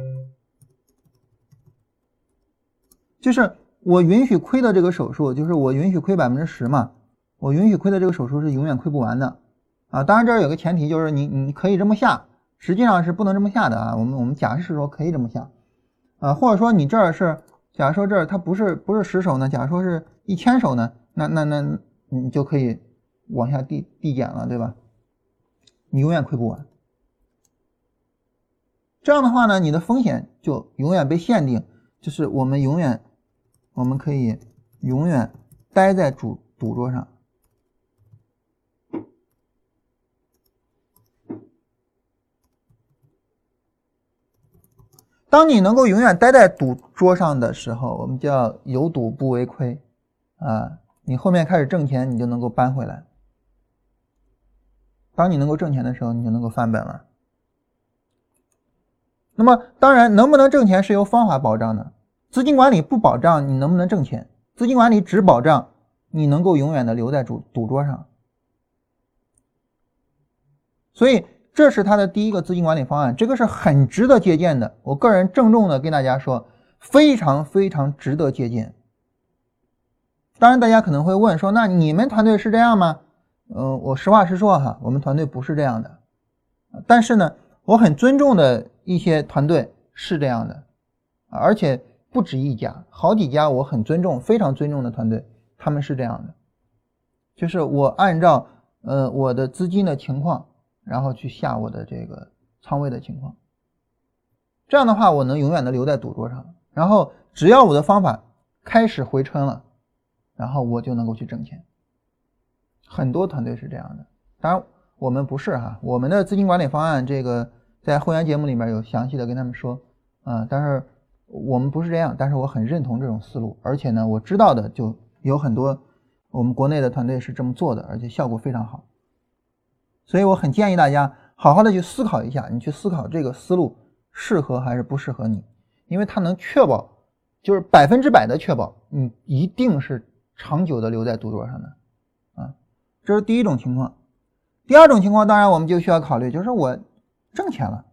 [3.19, 6.91] 就是我允许亏的这个手数，就是我允许亏百分之十嘛，
[7.37, 9.39] 我允许亏的这个手数是永远亏不完的
[9.89, 10.05] 啊。
[10.05, 12.27] 当然这儿有个前提，就是你你可以这么下。
[12.59, 15.49] 实际上是不能这么下的啊，我们我们假设说可以这么下，
[16.19, 17.41] 啊，或者说你这儿是，
[17.73, 21.79] 假如说这儿它不是不是十手呢，假如说是一千手呢，那那那
[22.09, 22.77] 你就可以
[23.29, 24.75] 往下递递减了，对吧？
[25.89, 26.65] 你永远亏不完。
[29.01, 31.65] 这样的话呢，你的风险就永远被限定，
[32.01, 33.01] 就是我们永远
[33.73, 34.37] 我们可以
[34.81, 35.31] 永远
[35.73, 37.07] 待在主赌桌上。
[45.29, 49.79] 当你能够永远待在赌桌上的时候，我们叫有赌不为亏
[50.37, 50.79] 啊。
[51.03, 53.03] 你后面开始挣钱，你就能够搬回来。
[55.15, 57.05] 当你能够挣钱的时候，你就能够翻本了。
[59.35, 61.93] 那么，当然，能不能挣钱是由方法保障的。
[62.29, 65.69] 资金管理不保障你能不能挣钱，资金管理只保障
[66.09, 68.05] 你能够永远的留在赌赌桌上。
[70.93, 74.75] 所以，这是他的第一个资金管理方案，这个是很值得借鉴的。
[74.83, 76.47] 我个人郑重的跟大家说，
[76.79, 78.73] 非常非常值得借鉴。
[80.37, 82.99] 当然，大家可能会问说，那你们团队是这样吗？
[83.53, 85.99] 嗯，我实话实说哈，我们团队不是这样的。
[86.87, 87.33] 但是呢，
[87.65, 90.63] 我很尊重的一些团队是这样的，
[91.29, 95.27] 而且不止一家，好几家我很尊重、非常尊重的团队，
[95.57, 96.33] 他们是这样的，
[97.35, 98.45] 就是我按照
[98.83, 100.45] 呃我的资金的情况，
[100.89, 102.31] 然后去下我的这个
[102.61, 103.35] 仓位的情况。
[104.67, 108.23] 这样的话，我能永远的留在赌桌上，然后只要我的方法
[108.63, 109.63] 开始回春了。
[110.35, 111.61] 然后我就能够去挣钱，
[112.87, 114.05] 很多团队是这样的，
[114.39, 114.63] 当然
[114.97, 119.77] 我们不是哈，我们的资金管理方案这个在会员节目里面有详细的跟他们说，
[120.23, 120.81] 啊，但是
[121.27, 125.77] 我们不是这样，但是我很认同这种思路，而且呢，我知道的就有很多
[126.31, 128.85] 我们国内的团队是这么做的，而且效果非常好，
[130.09, 133.77] 所以我很建议大家好好的去思考一下，你去思考这个思路
[134.11, 135.43] 适合还是不适合你，
[135.85, 136.89] 因为它能确保，
[137.43, 140.03] 就是百分之百的确保你一定是。
[140.41, 141.67] 长久的留在赌桌上的，
[142.35, 142.53] 啊，
[143.03, 143.93] 这是第一种情况。
[144.65, 146.79] 第二种情况，当然我们就需要考虑，就是我
[147.33, 147.83] 挣钱了，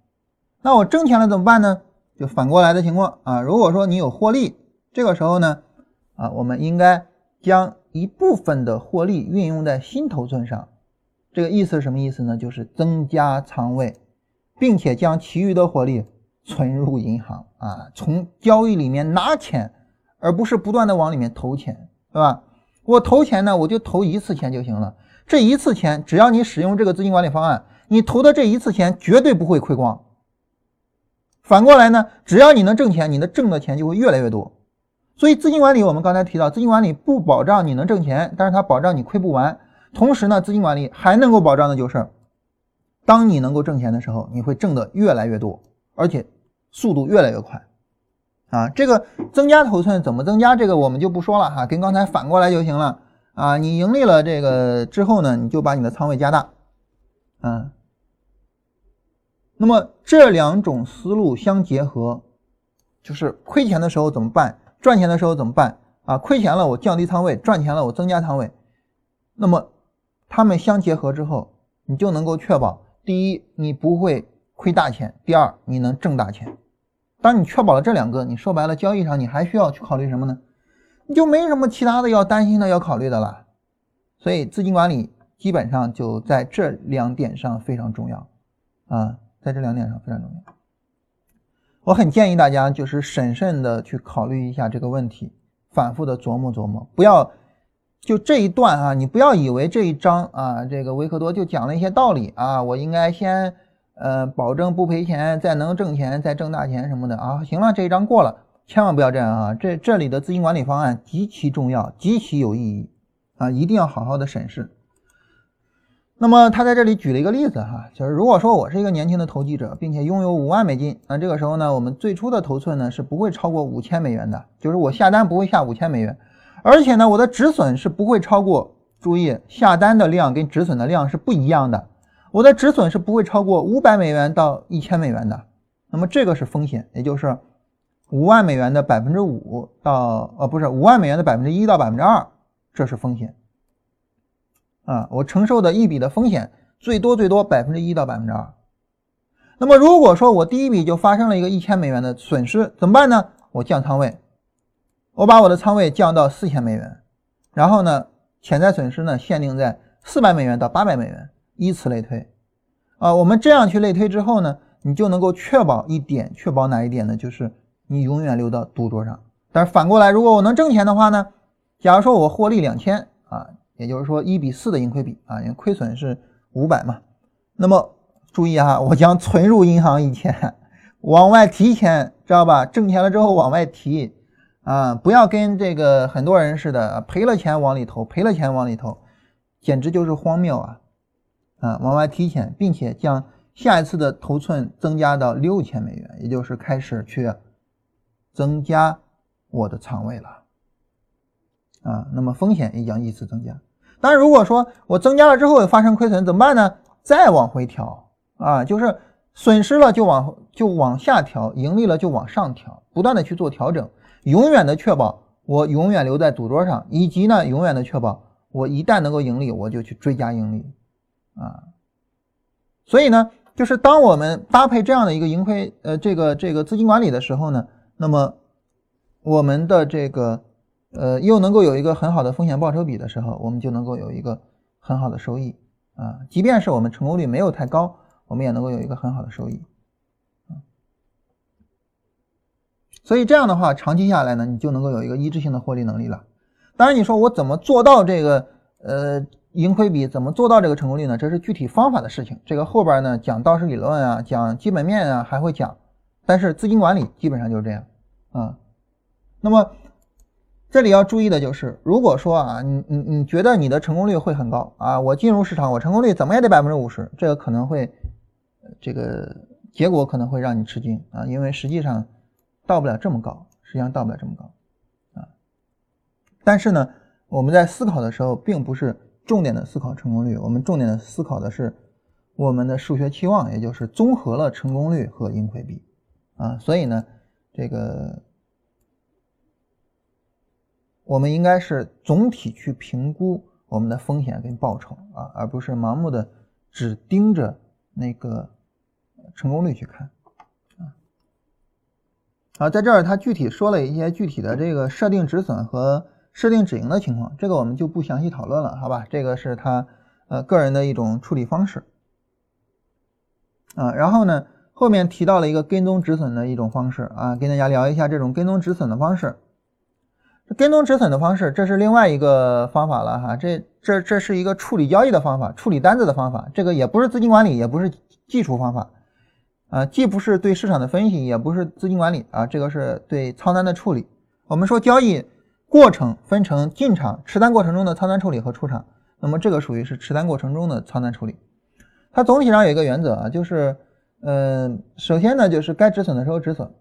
[0.62, 1.82] 那我挣钱了怎么办呢？
[2.16, 3.42] 就反过来的情况啊。
[3.42, 4.56] 如果说你有获利，
[4.92, 5.60] 这个时候呢，
[6.14, 7.04] 啊，我们应该
[7.42, 10.68] 将一部分的获利运用在新头寸上。
[11.36, 12.34] 这个意思是什么意思呢？
[12.34, 13.94] 就是增加仓位，
[14.58, 16.02] 并且将其余的获利
[16.42, 19.70] 存入银行啊，从交易里面拿钱，
[20.18, 21.90] 而不是不断的往里面投钱。
[22.10, 22.42] 对吧？
[22.84, 24.94] 我投钱呢，我就投一次钱就行了。
[25.26, 30.04] 这一次钱，只要你使用这个资金管理方案，你投的这一次钱绝对不会亏光。
[31.42, 34.50] 反过来呢，只要你能挣钱，你的挣的钱就会越来越多。
[35.16, 39.58] 所以资金管理，我们刚才提到，资金管理不保障你能挣钱，但是它保障你亏不完。
[39.96, 42.06] 同时呢，资金管理还能够保障的就是，
[43.06, 45.58] 当你能够挣钱的时候，你会挣得越来越多，
[45.94, 46.26] 而且
[46.70, 47.66] 速度越来越快。
[48.50, 50.54] 啊，这个增加头寸怎么增加？
[50.54, 53.00] 这个我们就不说了哈，跟刚才反过来就行了
[53.32, 53.56] 啊。
[53.56, 56.50] 你盈利了这个之后呢，你就把你的仓位加大，
[57.40, 57.70] 嗯。
[59.56, 62.22] 那么这两种思路相结合，
[63.02, 64.58] 就是亏钱的时候怎么办？
[64.78, 65.78] 赚钱的时候怎么办？
[66.04, 68.52] 啊，亏钱了我降低仓位，赚钱了我增加仓位。
[69.34, 69.70] 那么
[70.28, 71.52] 它们相结合之后，
[71.84, 76.56] 你就能够确保：第一，你不会亏大钱；第二，你能挣大钱。
[77.20, 80.38] 当你确保了这两个，你说白了，交易上你还需要去考虑什么呢？
[81.06, 83.46] 你就没什么其他的要担心的、要考虑的了。
[84.18, 88.28] 所以资金管理基本上就在这两点上非常重要
[88.88, 90.52] 啊，在这两点上非常重要。
[91.84, 95.32] 我很建议大家就是审慎的去考虑一下这个问题，
[95.70, 97.30] 反复的琢磨琢磨，不要
[98.00, 103.54] 就这一段啊，你不要以为这一章啊，这个维克多就讲了一些道理啊，我应该先。
[103.98, 107.42] 呃，保证不赔钱，再能挣钱，再挣大钱什么的啊！
[107.44, 108.36] 行了，这一章过了，
[108.66, 109.54] 千万不要这样啊！
[109.54, 112.90] 这这里的资金管理方案极其重要，极其有意义
[113.38, 113.50] 啊！
[113.50, 114.70] 一定要好好的审视。
[116.18, 126.18] 那么他在这里举了一个例子哈，就是如果说我是一个年轻的投机者，并且拥有五万美金，那这个时候呢，我们最初的头寸呢是不会超过五千美元的，就是我下单不会下五千美元，
[126.66, 131.88] 而且呢，我的止损是不会超过，注意下单的量跟止损的量是不一样的。
[132.32, 135.40] 我的止损是不会超过五百美元到一千美元的，
[135.88, 137.38] 那么这个是风险，也就是
[138.10, 142.26] 五万美元的百分之五到呃不是五万美元的百分之一到百分之二，
[142.74, 143.32] 这是风险
[144.86, 146.50] 啊，我承受的一笔的风险
[146.80, 148.52] 最多最多百分之一到百分之二。
[149.58, 153.24] 那么如果说我第一笔就发生了一个一千美元的损失，怎么办呢？
[153.52, 154.18] 我降仓位，
[155.16, 156.98] 我把我的仓位降到四千美元，
[157.54, 158.06] 然后呢，
[158.42, 161.30] 潜在损失呢限定在四百美元到八百美元。
[161.56, 162.28] 依此类推，
[162.98, 167.16] 啊，我们这样去类推之后呢，你就能够确保一点，确保哪一点呢？
[167.16, 167.50] 就是
[167.86, 169.18] 你永远留到赌桌上。
[169.50, 171.26] 但是反过来，如果我能挣钱的话呢？
[171.78, 172.98] 假如说我获利两千
[173.30, 173.46] 啊，
[173.78, 176.18] 也就是说一比四的盈亏比啊，因为亏损是
[176.52, 176.98] 五百嘛。
[177.56, 177.96] 那么
[178.32, 180.54] 注意哈，我将存入银行一千，
[181.00, 182.66] 往外提钱，知道吧？
[182.66, 184.12] 挣钱了之后往外提
[184.66, 188.98] 啊，不要跟这个很多人似的，赔了钱往里投，赔了钱往里投，
[189.60, 190.80] 简直就是荒谬啊！
[191.60, 193.22] 啊，往外提钱，并且将
[193.54, 197.32] 下一次的头寸增加到六千美元，也就是开始去
[198.32, 198.98] 增加
[199.50, 200.28] 我的仓位了
[201.84, 202.08] 啊。
[202.12, 203.56] 那么风险也将依次增加。
[204.00, 206.74] 当然，如果说我增加了之后发生亏损怎么办呢？
[207.04, 208.98] 再往回调啊，就是
[209.32, 213.88] 损失了就往就往下调，盈利了就往上调，不断的去做调整，
[214.26, 220.64] 永远的确保我永远留在赌桌上，以及呢，永远的确保我一旦能够盈利，我就去追加盈利
[221.34, 221.62] 啊。
[222.84, 227.66] 所以呢，就是当我们搭配这样的一个盈亏呃这个这个资金管理的时候呢，
[227.96, 228.34] 那么
[229.22, 230.42] 我们的这个。
[230.92, 234.40] 呃，又能够有一个很好的风险报酬比的时候，我们就能够有一个
[234.78, 235.54] 很好的收益
[235.94, 236.20] 啊。
[236.30, 239.62] 即便是我们成功率没有太高，我们也能够有一个很好的收益
[240.48, 240.56] 啊。
[243.06, 246.24] 所以这样的话，长期下来呢，你就能够有一个一致性的获利能力了。
[246.76, 248.46] 当然，你说我怎么做到这个
[248.82, 251.16] 呃盈亏比，怎么做到这个成功率呢？
[251.16, 252.36] 这是具体方法的事情。
[252.44, 255.76] 这个后边呢讲道氏理论啊，讲基本面啊还会讲。
[256.26, 257.84] 但是资金管理基本上就是这样
[258.32, 258.58] 啊。
[259.40, 259.70] 那么。
[260.68, 267.90] 这里要注意的就是，如果说啊，你你你觉得你的成功率会很高啊，我进入市场，我成功率怎么也得百分之五十，这个可能会，
[268.80, 269.34] 这个
[269.72, 272.04] 结果可能会让你吃惊啊，因为实际上
[272.66, 274.50] 到不了这么高，实际上到不了这么高
[275.20, 275.28] 啊。
[276.44, 276.88] 但是呢，
[277.28, 278.94] 我们在思考的时候，并不是
[279.24, 281.74] 重点的思考成功率，我们重点的思考的是
[282.34, 285.82] 我们的数学期望，也就是综合了成功率和盈亏比
[286.36, 286.58] 啊。
[286.58, 287.04] 所以呢，
[287.52, 288.22] 这个。
[291.08, 296.28] 我们应该是总体去评估我们的风险跟报酬啊，而不是盲目的
[296.68, 297.56] 只盯着
[297.94, 298.50] 那个
[299.32, 300.10] 成功率去看。
[302.58, 309.04] 啊，在这儿他具体说了一些具体的这个设定止损和设定止盈的情况，这个我们就不详细讨论了，好吧？
[309.10, 309.86] 这个是他
[310.28, 311.82] 呃个人的一种处理方式
[313.74, 313.92] 啊。
[313.92, 319.36] 然后呢，后面提到了一个跟踪止损的一种方式啊，跟大家聊一下这种跟踪止损的方式。
[320.56, 323.36] 跟踪止损的方式，这是另外一个方法了哈。
[323.36, 326.48] 这这这是一个处理交易的方法，处理单子的方法。
[326.54, 327.90] 这个也不是资金管理，也不是
[328.28, 328.88] 技术方法，
[329.68, 332.46] 啊，既不是对市场的分析，也不是资金管理啊。
[332.46, 334.06] 这个是对仓单的处理。
[334.46, 335.24] 我们说交易
[335.68, 338.84] 过程分成进场持单过程中的仓单处理和出场，
[339.18, 341.36] 那么这个属于是持单过程中的仓单处理。
[342.12, 343.76] 它总体上有一个原则啊，就是，
[344.22, 346.72] 嗯，首先呢，就是该止损的时候止损。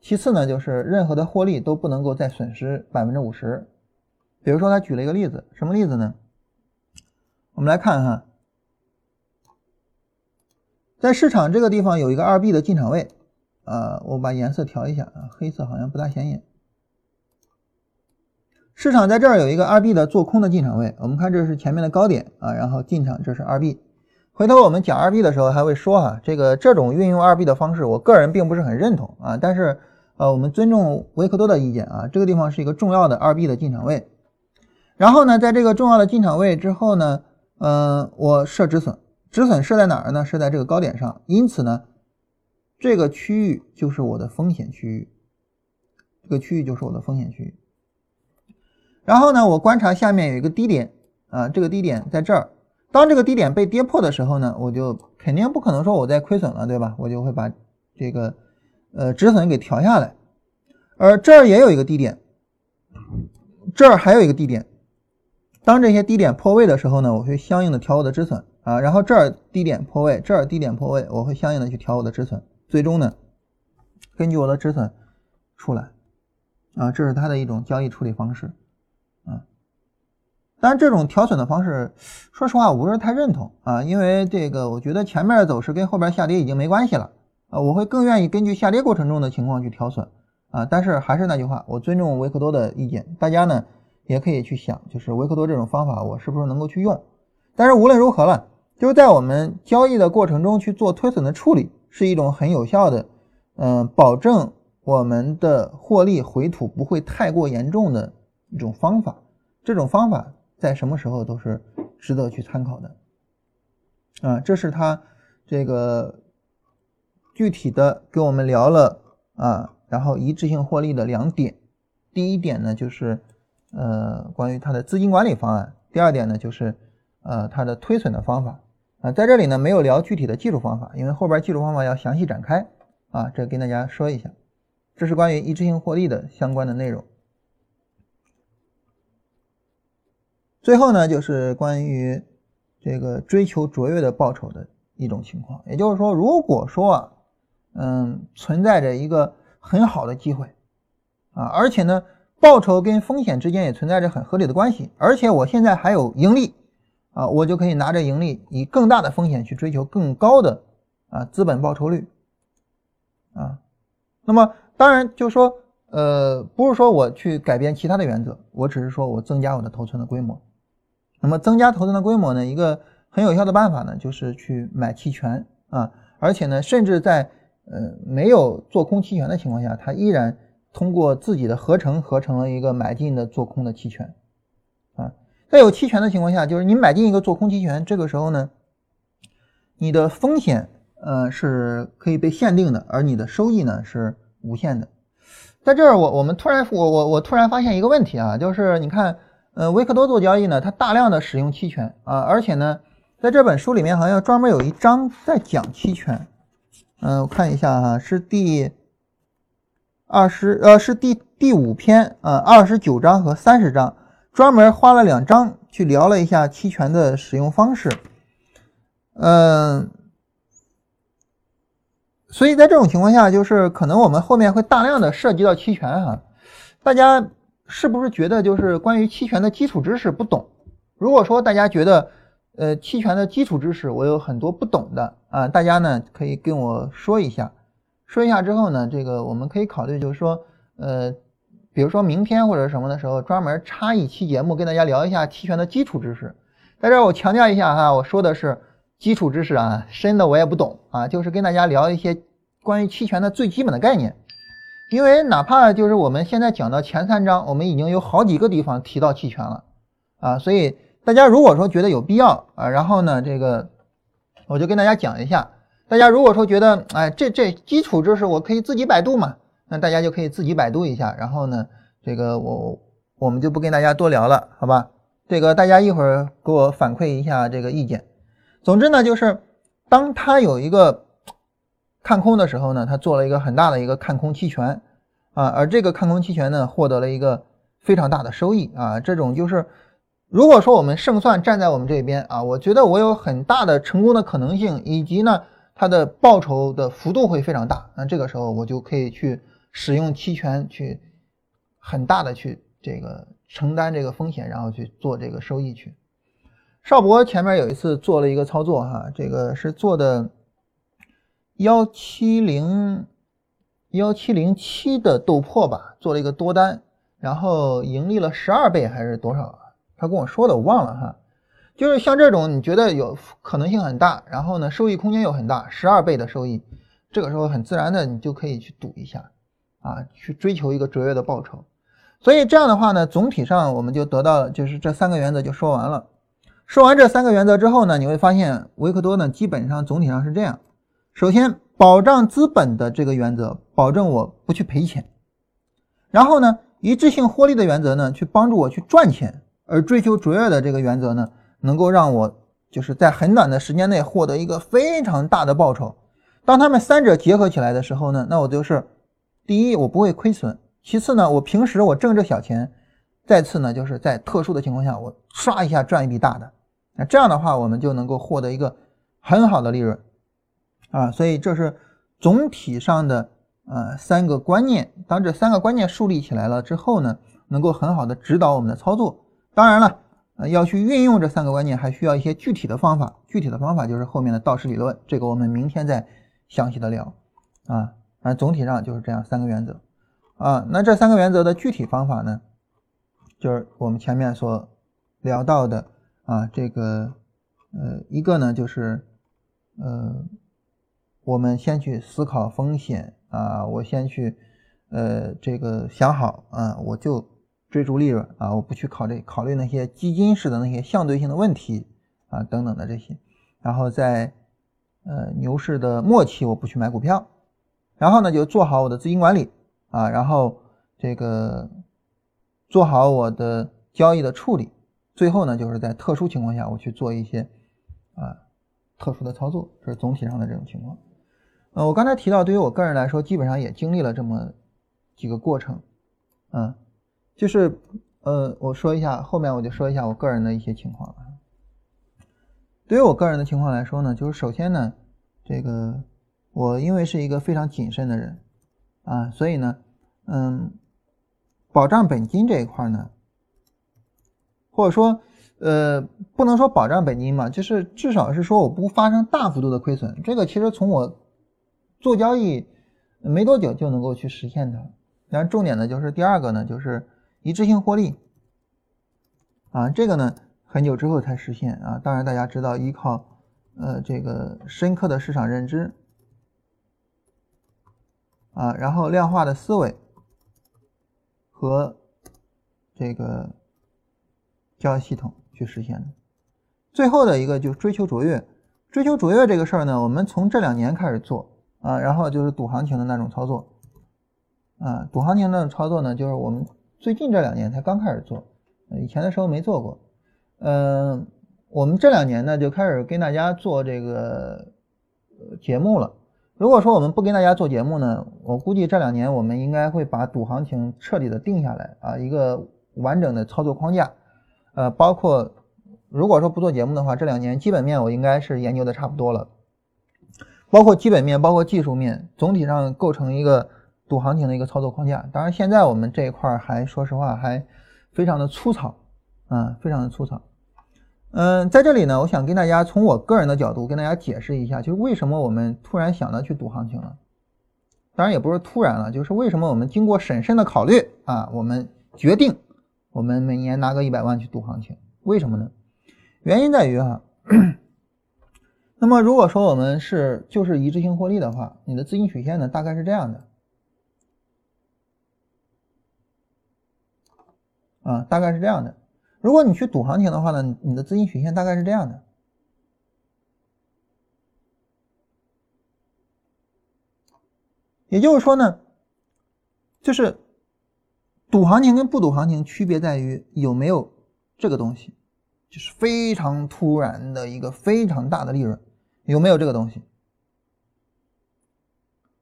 [0.00, 3.68] 其次呢，就是任何的获利都不能够再损失百分之五十。
[4.44, 6.14] 比如说，他举了一个例子，什么例子呢？
[7.54, 8.24] 我们来看哈，
[10.98, 13.08] 在市场这个地方有一个二 B 的进场位，
[13.64, 16.42] 啊，我把颜色调一下啊，黑色好像不大显眼。
[18.74, 23.80] 市场在这儿有一个二 B 的做空的进场位，我们看这是前面的高点啊，然后进场这是二 B。
[24.32, 29.78] 回头我们讲二 B 的时候还会说哈，这个这种运用二 B 的方式，我个人并不是很认同啊，但是。
[30.20, 34.08] 呃，我们尊重维克多的意见啊，这个地方是一个重要的二 B 的进场位。
[34.96, 37.22] 然后呢，在这个重要的进场位之后呢，
[37.58, 38.98] 嗯，我设止损，
[39.30, 40.24] 止损设在哪儿呢？
[40.24, 41.20] 设在这个高点上。
[41.26, 41.84] 因此呢，
[42.78, 45.08] 这个区域就是我的风险区域，
[46.22, 47.54] 这个区域就是我的风险区域。
[49.04, 50.92] 然后呢，我观察下面有一个低点
[51.28, 52.50] 啊，这个低点在这儿。
[52.90, 56.94] 当这个低点被跌破的时候呢，我就肯定不可能说我在亏损了，对吧？
[56.98, 57.50] 我就会把
[57.96, 58.34] 这个。
[58.94, 60.14] 呃，止损给调下来，
[60.96, 62.18] 而这儿也有一个低点，
[63.74, 64.66] 这儿还有一个低点。
[65.62, 68.80] 当这些低点破位的时候呢，我会相应的调我的止损啊。
[68.80, 72.42] 然后这儿低点破位，这儿低点破位，我会相应的去调我的止损。
[72.68, 73.14] 最终呢，
[74.16, 74.92] 根据我的止损
[75.56, 75.88] 出来
[76.76, 78.52] 啊，这是它的一种交易处理方式
[79.24, 79.42] 啊。
[80.60, 81.92] 但是，这种调损的方式，
[82.32, 87.10] 说实话我不是太认同啊，因为这个我觉得前面的走势跟后边下跌已经没关系了。
[87.50, 90.06] 啊，我会更愿意根据下跌过程中的情况去调损
[90.50, 93.64] 啊，但是还是那句话，我尊重维克多的意见，大家呢
[94.04, 97.02] 也可以去想，就是维克多这种方法我是不是能够去用？
[97.56, 98.46] 但是无论如何了，
[98.78, 103.06] 就是在我们交易的过程中去做推损的处理，是一种很有效的，
[103.56, 104.52] 嗯，保证
[104.84, 108.12] 我们的获利回吐不会太过严重的
[108.50, 109.16] 一种方法。
[109.64, 111.62] 这种方法在什么时候都是
[111.98, 112.96] 值得去参考的
[114.22, 115.02] 啊，这是他
[115.46, 116.20] 这个。
[117.34, 119.00] 具体的给我们聊了
[119.36, 121.54] 啊，然后一致性获利的两点，
[122.12, 123.20] 第一点呢就是
[123.70, 126.74] 呃关于它的资金管理方案，第二点呢就是
[127.22, 128.58] 呃它的推损的方法
[129.00, 132.66] 啊，在这里呢没有聊具体的技术方法，因为后边技术方法要详细展开
[133.10, 134.28] 啊，这跟大家说一下，
[134.96, 137.04] 这是关于一致性获利的相关的内容。
[140.60, 142.22] 最后呢就是关于
[142.80, 145.62] 这个追求卓越的报酬的一种情况。
[145.66, 147.12] 也就是说，如果说啊，
[147.74, 150.46] 嗯，存在着一个很好的机会
[151.32, 152.02] 啊，而且呢，
[152.40, 156.52] 报酬跟风险之间也存在着很合理的关系，而且我现在还有盈利
[157.18, 160.62] 啊，我就可以拿着盈利，以更大的风险去追求更高的
[161.08, 162.06] 啊资本报酬率
[163.34, 163.58] 啊。
[164.24, 165.52] 那么当然就说，
[165.90, 170.40] 呃，不是说我去改变其他的原则，我只是说我增加我的头寸的规模。
[171.20, 175.90] 那么增加头寸的规模呢，一个很有效的办法呢，就是去买期权啊，
[176.20, 177.28] 而且呢，甚至在
[177.64, 180.38] 呃没有做空期权的情况下，它依然
[180.72, 184.14] 通过自己的合成合成了一个买进的做空的期权。
[185.50, 188.50] 在有期权的情况下，就是你买进一个做空期权，这个时候呢，
[189.78, 190.68] 你的风险。
[191.00, 194.88] 呃，是可以被限定的，而你的收益呢是无限的。
[195.62, 199.16] 在这儿，我我们突然，我我我突然发现一个问题啊，就是你看，
[199.54, 202.80] 呃，维克多做交易呢，它大量的使用期权啊，而且呢，
[203.20, 206.26] 在这本书里面好像专门有一章在讲期权。
[207.00, 208.72] 嗯，我看一下哈，是第
[210.08, 213.94] 二十，呃，是第第五篇，呃，二十九章和三十章，
[214.38, 217.90] 专门花了两章去聊了一下期权的使用方式。
[219.14, 219.90] 嗯。
[222.28, 226.22] 所以在这种情况下，就是可能我们后面会大量的涉及到期权哈，
[226.84, 227.28] 大家
[227.66, 230.48] 是不是觉得就是关于期权的基础知识不懂？
[230.98, 232.08] 如果说大家觉得
[232.56, 237.50] 呃期权的基础知识我有很多不懂的啊，大家呢可以跟我说一下，
[238.06, 240.40] 说一下之后呢，这个我们可以考虑就是说
[240.76, 241.12] 呃，
[241.78, 246.34] 比如说明天或者什么的时候，专门插一期节目跟大家聊一下期权的基础知识。
[246.80, 248.58] 在这儿我强调一下哈，我说的是。
[248.98, 252.20] 基础知识啊，深的我也不懂啊，就是跟大家聊一些
[252.64, 254.16] 关于期权的最基本的概念。
[254.90, 259.62] 因为哪怕就是我们现在讲到前三章，我们已经有好几个地方提到期权了
[260.18, 263.68] 啊，所以大家如果说觉得有必要啊，然后呢，这个
[264.48, 265.48] 我就跟大家讲一下。
[265.88, 269.36] 大家如果说觉得哎，这这基础知识我可以自己百度嘛，
[269.68, 271.66] 那大家就可以自己百度一下，然后呢，
[272.02, 272.78] 这个我
[273.18, 274.90] 我们就不跟大家多聊了，好吧？
[275.28, 278.04] 这个大家一会儿给我反馈一下这个意见。
[278.62, 279.42] 总之呢，就是
[279.88, 281.04] 当他有一个
[282.02, 284.80] 看空的时候呢，他做了一个很大的一个看空期权
[285.34, 287.44] 啊，而这个看空期权呢，获得了一个
[287.80, 289.00] 非常大的收益啊。
[289.00, 289.66] 这种就是，
[290.30, 295.42] 如果说我们胜算站在我们这边啊，我觉得我有很大的成功的可能性，以及呢，
[295.74, 297.90] 它的报酬的幅度会非常大。
[297.94, 299.42] 那这个时候我就可以去
[299.72, 301.00] 使用期权去
[301.78, 305.94] 很大的去这个承担这个风险，然后去做这个收益去。
[306.82, 310.30] 邵博前面有一次做了一个操作哈，这个是做的
[311.54, 313.06] 幺七零
[313.90, 316.82] 幺七零七的豆粕吧，做了一个多单，
[317.18, 319.58] 然后盈利了十二倍还是多少？
[319.96, 321.16] 他跟我说的我忘了哈，
[321.76, 326.62] 就是像这种你觉得有可能性很大，然后呢收益空间又很大，十二倍的收益，
[327.10, 329.30] 这个时候很自然的你就可以去赌一下
[329.88, 331.64] 啊，去追求一个卓越的报酬。
[332.20, 336.06] 所以这样的话呢，总体上我们就得到了就是这三个原则就说完了。
[336.66, 340.58] 说完这三个原则之后呢，你会发现维克多呢基本上总体上是这样：
[341.14, 345.02] 首先，保障资本的这个原则，保证我不去赔钱；
[346.10, 349.30] 然后呢，一致性获利的原则呢，去帮助我去赚钱；
[349.64, 351.28] 而追求卓越的这个原则呢，
[351.60, 352.36] 能够让我
[352.70, 355.94] 就是在很短的时间内获得一个非常大的报酬。
[356.44, 358.86] 当他们三者结合起来的时候呢，那我就是
[359.48, 362.66] 第一，我不会亏损；其次呢，我平时我挣这小钱；
[363.24, 366.52] 再次呢，就是在特殊的情况下，我刷一下赚一笔大的。
[366.92, 368.76] 那这样的话，我们就能够获得一个
[369.20, 369.98] 很好的利润
[370.90, 371.74] 啊，所以这是
[372.20, 373.30] 总体上的
[373.66, 374.92] 呃三个观念。
[375.06, 377.18] 当这三个观念树立起来了之后呢，
[377.48, 379.18] 能够很好的指导我们的操作。
[379.54, 379.98] 当然了，
[380.36, 383.16] 呃，要去运用这三个观念，还需要一些具体的方法。
[383.26, 386.06] 具体的方法就是后面的道氏理论，这个我们明天再
[386.48, 387.14] 详细的聊
[387.66, 387.94] 啊。
[388.30, 389.80] 啊，总体上就是这样三个原则
[390.36, 390.66] 啊。
[390.68, 392.40] 那这三个原则的具体方法呢，
[393.38, 394.68] 就是我们前面所
[395.20, 395.86] 聊到的。
[396.28, 397.14] 啊，这个，
[397.72, 399.02] 呃，一个呢就是，
[399.78, 400.26] 呃，
[401.24, 404.36] 我们先去思考风险啊，我先去，
[404.90, 407.26] 呃，这个想好啊，我就
[407.70, 411.86] 追逐利润啊，我不去考虑考虑那些基金式的那些相对性的问题
[412.28, 413.16] 啊等等的这些，
[413.62, 414.30] 然后在
[415.04, 417.26] 呃牛市的末期我不去买股票，
[417.98, 419.50] 然后呢就做好我的资金管理
[419.90, 420.60] 啊，然后
[420.96, 421.68] 这个
[422.68, 424.70] 做好我的交易的处理。
[425.14, 427.40] 最后呢，就是在特殊情况下，我去做一些
[428.14, 428.38] 啊
[428.98, 430.96] 特殊的操作，这是总体上的这种情况。
[431.72, 434.52] 呃，我刚才提到，对于我个人来说，基本上也经历了这么
[435.16, 435.82] 几个过程，
[436.52, 436.72] 嗯，
[437.34, 437.80] 就是
[438.20, 441.14] 呃，我说一下，后面我就说一下我个人的一些情况。
[442.86, 444.92] 对于我个人的情况来说呢，就是首先呢，
[445.44, 446.00] 这个
[446.58, 448.36] 我因为是一个非常谨慎的人
[449.04, 449.76] 啊，所以呢，
[450.26, 450.72] 嗯，
[451.72, 453.10] 保障本金这一块呢，
[454.72, 455.20] 或者说，
[455.60, 456.02] 呃，
[456.34, 460.20] 不能说保障本金嘛，就是至少是说我不发生大幅度的亏损。
[460.24, 461.20] 这个其实从我
[462.00, 462.66] 做交易
[463.20, 464.84] 没多久就能够去实现的。
[465.30, 467.06] 但是重点呢，就是第二个呢，就是
[467.42, 468.16] 一致性获利
[469.70, 470.34] 啊，这个呢。
[470.70, 471.98] 很久之后才实现啊！
[472.04, 473.24] 当然，大家知道依靠
[473.78, 475.90] 呃这个深刻的市场认知
[478.58, 479.94] 啊，然后量化的思维
[481.48, 481.96] 和
[482.92, 483.48] 这个
[484.76, 486.06] 交易系统去实现的。
[486.92, 488.44] 最后的一个就是追求卓越，
[488.90, 491.48] 追求卓越这个事儿呢，我们从这两年开始做
[491.78, 493.64] 啊，然后就是赌行情的那种操作
[494.80, 496.66] 啊，赌行情那种操作呢，就是我们
[496.98, 498.44] 最近这两年才刚开始做，
[498.90, 500.00] 以前的时候没做过。
[500.58, 501.24] 嗯，
[501.68, 504.66] 我们这两年呢就开始跟大家做这个
[505.62, 506.12] 节目了。
[506.58, 512.60] 如果说我们不跟大家做节目呢，我估计这两年我们应该会把赌行情彻底的定下来啊，一个
[512.94, 514.10] 完整的操作框架。
[514.74, 515.52] 呃，包括
[516.08, 519.46] 如果说不做节目的话，这两年基本面我应该是研究的差不多了，
[520.68, 523.68] 包括基本面，包括技术面，总体上构成一个
[524.08, 525.24] 赌行情的一个操作框架。
[525.32, 527.64] 当然，现在我们这一块还说实话还
[528.12, 528.96] 非常的粗糙
[529.46, 530.42] 啊，非常的粗糙。
[531.30, 537.18] 嗯，在这里呢，我想跟大家从我个人的角度跟大家解释一下，就是为什么我们突然想到去赌行情了。
[538.16, 542.58] 当然也不是突然了，就是为什么我们经过审慎的考虑啊，我们决定
[543.12, 544.96] 我们每年拿个一百万去赌行情。
[545.22, 545.70] 为什么呢？
[546.42, 547.20] 原因在于哈，
[548.98, 553.44] 那么如果说我们是就是一致性获利的话，你的资金曲线呢大概是这样的
[558.02, 558.96] 啊，大概是这样的。
[559.48, 562.22] 如果你去赌行情的话呢，你的资金曲线大概是这样的，
[568.10, 568.78] 也就是说呢，
[570.02, 570.38] 就是
[571.50, 574.12] 赌行情跟不赌行情区别在于有没有
[574.58, 575.14] 这个东西，
[575.70, 578.78] 就是非常突然的一个非常大的利润，
[579.24, 580.02] 有没有这个东西？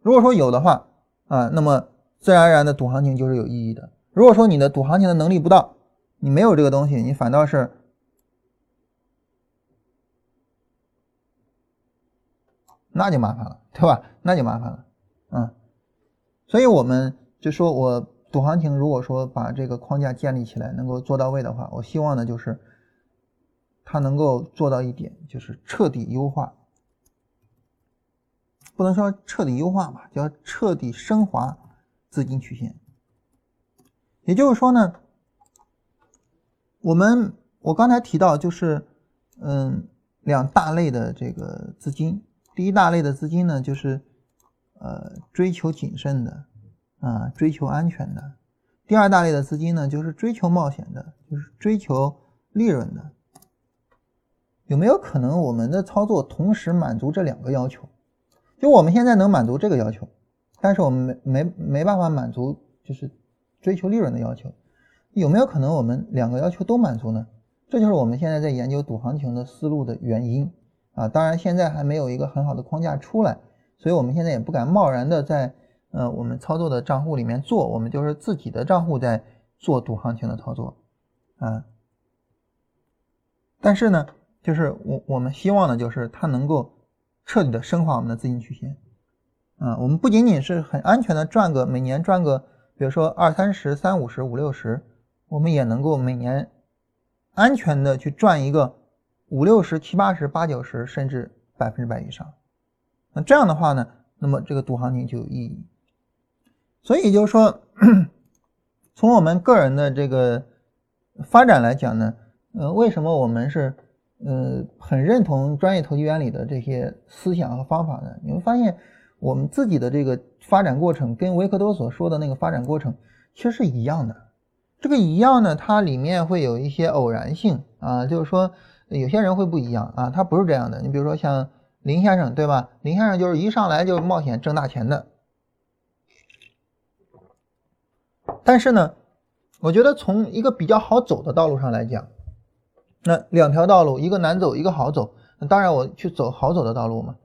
[0.03, 0.89] 如果说有的话
[1.29, 1.87] 啊，那么
[2.19, 3.93] 自然而然的赌行情就是有意义的。
[4.11, 5.76] 如果说你的赌行情的能力不到，
[6.19, 7.71] 你没有这个东西，你反倒是，
[12.89, 14.03] 那就麻烦了，对吧？
[14.23, 14.87] 那就麻烦了，
[15.31, 15.55] 嗯。
[16.47, 18.01] 所以我们就说，我
[18.33, 22.59] 赌行情，如果说把这个框架建立起来，能够做到位的话，我希望呢，就是
[23.85, 26.57] 它能够做到一点，就是彻底优化，
[28.75, 31.57] 不能说彻底优化吧，叫彻底升华
[32.09, 32.75] 资金曲线。
[34.23, 35.01] 也就是说呢。
[36.87, 38.87] 我们我刚才提到就是，
[39.41, 39.89] 嗯，
[40.21, 42.23] 两大类的这个资金，
[42.55, 44.01] 第一大类的资金呢，就是
[44.79, 46.45] 呃追求谨慎的，
[47.01, 48.23] 啊追求安全的；
[48.87, 52.17] 第二大类的资金呢，就是追求冒险的，就是追求
[52.53, 53.11] 利润的。
[54.67, 57.89] 有没有可能我们的操作同时满足这两个要求？
[58.61, 60.09] 就我们现在能满足这个要求，
[60.61, 63.11] 但是我们没没没办法满足就是
[63.61, 64.55] 追求利润的要求。
[65.21, 67.27] 有没有可能我们两个要求都满足呢？
[67.71, 70.53] 这就是我们现在在研究赌行情的思路的原因
[70.93, 71.09] 啊！
[71.09, 73.39] 当然现在还没有一个很好的框架出来，
[73.79, 75.55] 所以我们现在也不敢贸然的在
[75.91, 79.25] 呃我们操作的账户里面做，我们就是自己的账户在
[79.59, 80.77] 做赌行情的操作
[81.39, 81.65] 啊。
[83.63, 84.07] 但是呢，
[84.43, 86.71] 就是我我们希望呢，就是它能够
[87.25, 88.77] 彻底的深化我们的资金曲线
[89.57, 89.79] 啊。
[89.79, 92.39] 我们不仅仅是很安全的赚个每年赚个，
[92.77, 94.85] 比如说二三十、三五十、五六十。
[95.29, 96.49] 我们也能够每年
[97.35, 98.77] 安全的去赚一个
[99.29, 102.27] 五六十、七八十、八九十，甚至百分之百以上。
[103.13, 103.87] 那这样的话呢，
[104.19, 105.67] 那么这个赌行情就有意义。
[106.83, 107.61] 所以就是说，
[108.95, 110.47] 从我们个人的这个
[111.25, 112.15] 发展来讲呢，
[112.55, 113.75] 呃，为什么我们是
[114.25, 118.15] 呃很认同专业投机原理的这些思想和方法呢？
[118.23, 118.77] 你会发现，
[119.19, 122.95] 我们自己的这个发展过程跟维克多所说的那个发展过程
[123.35, 124.26] 其实是一样的。
[124.81, 128.53] 这个一样呢，它里面会有一些偶然性啊，就是说
[128.89, 130.81] 有些人会不一样啊，他不是这样的。
[130.81, 131.49] 你比如说像
[131.83, 132.69] 林先生，对吧？
[132.83, 135.07] 林先生就是一上来就冒险挣大钱的。
[138.45, 138.93] 但是呢，
[139.61, 142.07] 我觉得从一个比较好走的道路上来讲，
[143.03, 145.15] 那两条道路，一个难走，一个好走。
[145.39, 147.17] 那当然我去走好走的道路嘛。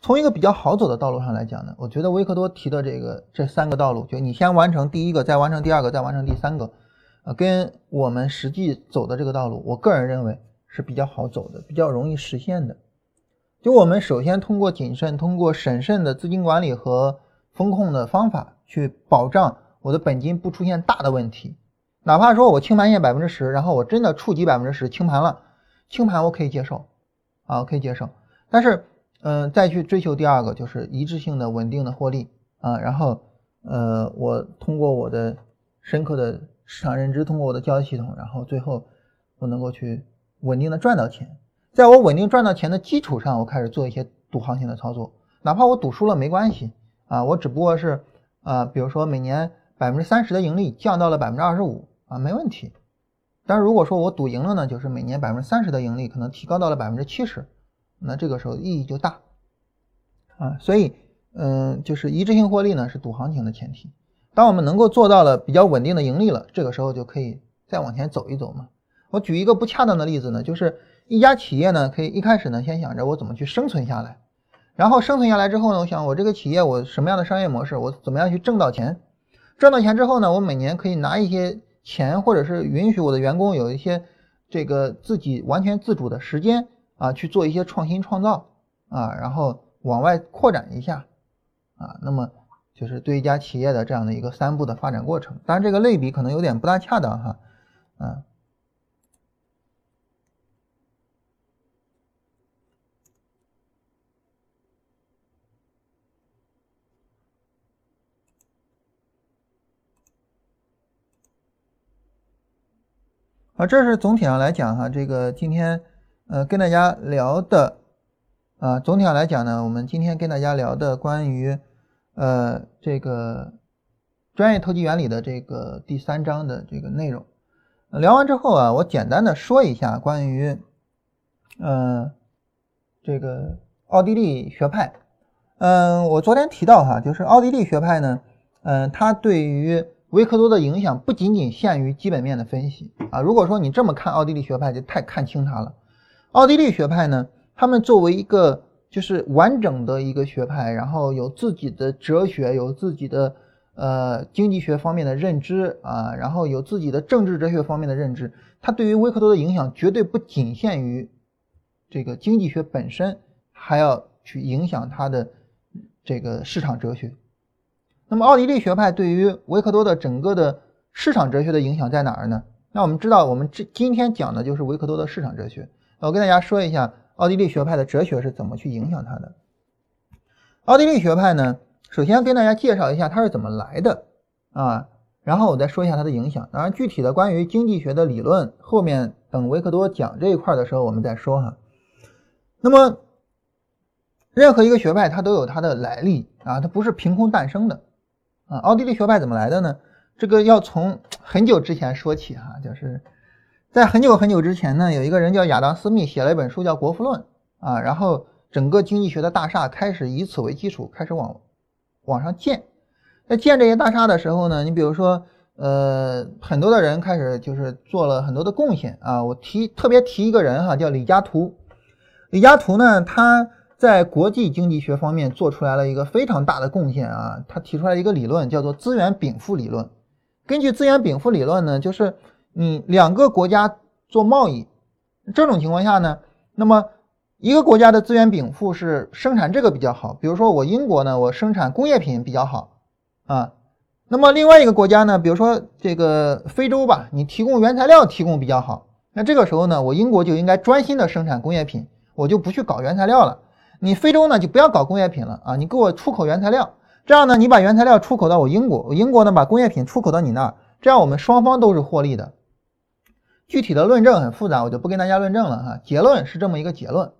[0.00, 6.70] 从一个比较好走的道路上来讲呢，我觉得维克多提的这个这三个道路，就你先完成第一个，再完成第二个，再完成第三个。
[7.34, 12.76] 跟我们实际走的这个道路，我个人认为是比较好走的，比较容易实现的。
[13.60, 17.18] 就我们首先通过谨慎、通过审慎的资金管理和
[17.52, 21.56] 风控的方法，去保障我的本金不出现大的问题。
[22.04, 25.40] 哪怕说我清盘线百分之十，然后我真的触及百分之十清盘了，
[25.90, 26.86] 清盘我可以接受，
[27.46, 28.08] 啊，我可以接受。
[28.48, 28.84] 但是，
[29.22, 33.20] 嗯，再去追求第二个就是一致性的稳定的获利啊，然后，
[33.64, 35.36] 呃，我通过我的
[35.82, 36.40] 深刻的
[36.70, 38.86] 市场认知，通过我的交易系统，然后最后
[39.38, 40.04] 我能够去
[40.40, 41.38] 稳定的赚到钱。
[41.72, 45.10] 在我稳定赚到钱的基础上，我开始做一些赌行情的操作，
[45.40, 46.70] 哪怕我赌输了没关系
[47.06, 48.04] 啊，我只不过是
[48.42, 52.70] 啊，比如说每年百分之三十的盈利降到了百分之二十五啊，没问题。
[53.46, 57.48] 但是如果说我赌赢了呢，就是每年百分之三十的盈利可能提高到了百分之七十，
[57.98, 59.20] 那这个时候意义就大
[60.36, 60.58] 啊。
[60.60, 60.94] 所以，
[61.32, 63.90] 嗯，就是一致性获利呢是赌行情的前提。
[64.38, 68.68] 当我们能够做到了比较稳定的盈利了，这个时候就可以再往前走一走嘛。
[69.10, 70.78] 我举一个不恰当的例子呢，就是。
[71.08, 74.18] 一家企业呢，可以一开始呢，先想着我怎么去生存下来，
[74.76, 79.00] 然后生存下来之后呢，我想我这个企业我什么样的商业模式，我怎么样去挣到钱，
[79.58, 84.04] 挣到钱之后呢，我每年可以拿一些钱，或者是允许我的员工有一些
[84.50, 86.68] 这个自己完全自主的时间
[86.98, 88.44] 啊，去做一些创新创造
[88.90, 91.06] 啊，然后往外扩展一下
[91.78, 92.28] 啊，那么
[92.78, 95.40] 就是对一家企业的这样的一个三步的发展过程。
[95.44, 97.38] 当然这个类比可能有点不大恰当哈，
[97.98, 98.22] 啊。
[113.56, 115.80] 啊，这是总体上来讲哈，这个今天
[116.28, 117.78] 呃跟大家聊的
[118.58, 121.58] 啊，总体上来讲呢，我们今天跟大家聊的关于
[122.18, 123.52] 呃这个
[124.34, 127.24] 专业投机原理的这个第三章的这个内容。
[127.90, 130.58] 聊完之后啊，我简单的说一下关于
[131.60, 132.10] 嗯
[133.04, 133.56] 这个
[133.86, 134.92] 奥地利学派。
[135.58, 138.20] 嗯，我昨天提到哈，就是奥地利学派呢，
[138.62, 143.20] 嗯，它对于维克多的影响不仅仅限于基本面的分析啊！
[143.20, 145.74] 如果说你这么看奥地利学派，就太看轻它了。
[146.32, 153.36] 奥地利学派呢，他们作为一个就是完整的一个学派，然后有自己的哲学，有自己的
[153.74, 161.10] 呃经济学方面的认知啊，然后有自己的政治哲学方面的认知，它对于维克多的影响绝对不仅限于
[161.90, 163.18] 这个经济学本身，
[163.52, 165.28] 还要去影响他的
[166.04, 167.14] 这个市场哲学。
[168.08, 170.60] 那么奥地利学派对于维克多的整个的
[170.92, 172.42] 市场哲学的影响在哪儿呢？
[172.72, 175.68] 那我们知道，我们这今天讲的就是维克多的市场哲学。
[175.98, 179.34] 我跟大家说一下奥地利学派的哲学是怎么去影响他的。
[180.66, 181.58] 奥地利学派呢，
[181.90, 184.04] 首先跟大家介绍一下它是怎么来的
[184.52, 184.88] 啊，
[185.24, 186.48] 然后我再说一下它的影响。
[186.52, 191.56] 当然，具体的关于经济学的理论，后面等维克多讲这一块的时候我们再说哈。
[192.60, 192.98] 那么，
[194.30, 197.82] 任何一个学派它都有它的来历啊，它不是凭空诞生的。
[198.46, 199.76] 啊，奥地利学派怎么来的呢？
[200.16, 203.00] 这个要从很久之前说起哈，就是
[203.78, 207.20] 在很久很久之前呢，有一个人叫亚当·斯密，写了一本书叫《国富论》
[207.60, 211.36] 啊，然后整个经济学的大厦开始以此为基础，开始往
[212.06, 212.64] 往上建。
[213.28, 215.22] 在建这些大厦的时候呢，你比如说，
[215.54, 219.22] 呃，很多的人开始就是做了很多的贡献啊。
[219.22, 221.54] 我提特别提一个人哈，叫李嘉图。
[222.30, 223.48] 李嘉图呢，他。
[223.78, 227.44] 在国际经济学方面做出来了一个非常大的贡献啊！
[227.46, 229.88] 他提出来一个理论，叫做资源禀赋理论。
[230.48, 232.16] 根据资源禀赋理论呢，就是
[232.60, 233.76] 你两个国家
[234.08, 234.66] 做贸易
[235.32, 236.18] 这种情况下呢，
[236.56, 236.86] 那么
[237.36, 242.70] 一个国家的资源禀赋是生产这个比较好，比如说我英国呢，我生产工业品比较好
[243.26, 243.52] 啊。
[244.08, 251.86] 那么另外一个国家呢，比如说这个非洲吧，你提供原材料提供比较好，那这个时候呢，我英国就应该专心的生产工业品，
[252.16, 253.38] 我就不去搞原材料了。
[253.78, 256.68] 你非洲呢就不要搞工业品了啊，你给我出口原材料，
[257.06, 262.32] 这样呢你把原材料出口到我英国，我英国呢把工业品出口到你那儿，这样我们双方都是获利的。
[263.48, 265.80] 具体的论证很复杂，我就不跟大家论证了哈。
[265.82, 267.10] 结论是这么一个结论，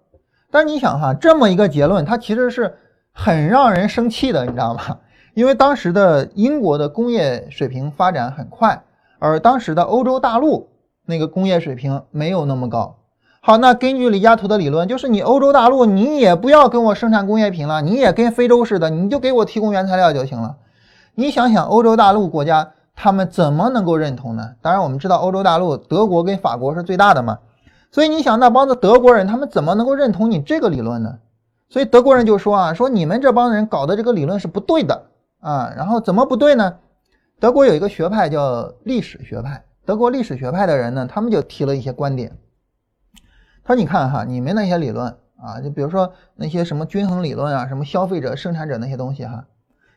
[0.50, 2.76] 但是你想哈，这么一个结论，它其实是
[3.12, 4.98] 很让人生气的，你知道吗？
[5.32, 8.82] 因为当时的英国的工业水平发展很快，
[9.18, 10.68] 而当时的欧洲大陆
[11.06, 12.98] 那个工业水平没有那么高。
[13.40, 20.56] 好，那根据李嘉图的理论，就是你欧洲大陆，你也不要跟我生产工业品了，你也跟非洲似的，你就给我提供原材料就行了。
[21.14, 24.56] 你想想，欧洲大陆国家他们怎么能够认同呢？
[24.60, 27.38] 当然，我们知道欧洲大陆德国跟法国是最大的嘛，
[27.92, 31.20] 所以你想那帮子德国人，他们怎么能够认同你这个理论呢？
[31.68, 35.00] 所以德国人就说啊，说你们这帮人搞的这个理论是不对的
[35.38, 35.72] 啊。
[35.76, 36.74] 然后怎么不对呢？
[37.38, 42.36] 德国有一个学派叫历史学派，德国历史学派的人呢，他们就提了一些观点。
[43.62, 49.44] 他说你看哈，你们那些理论啊，就比如说那些什么均衡理论啊，什么消费者、生产者那些东西哈，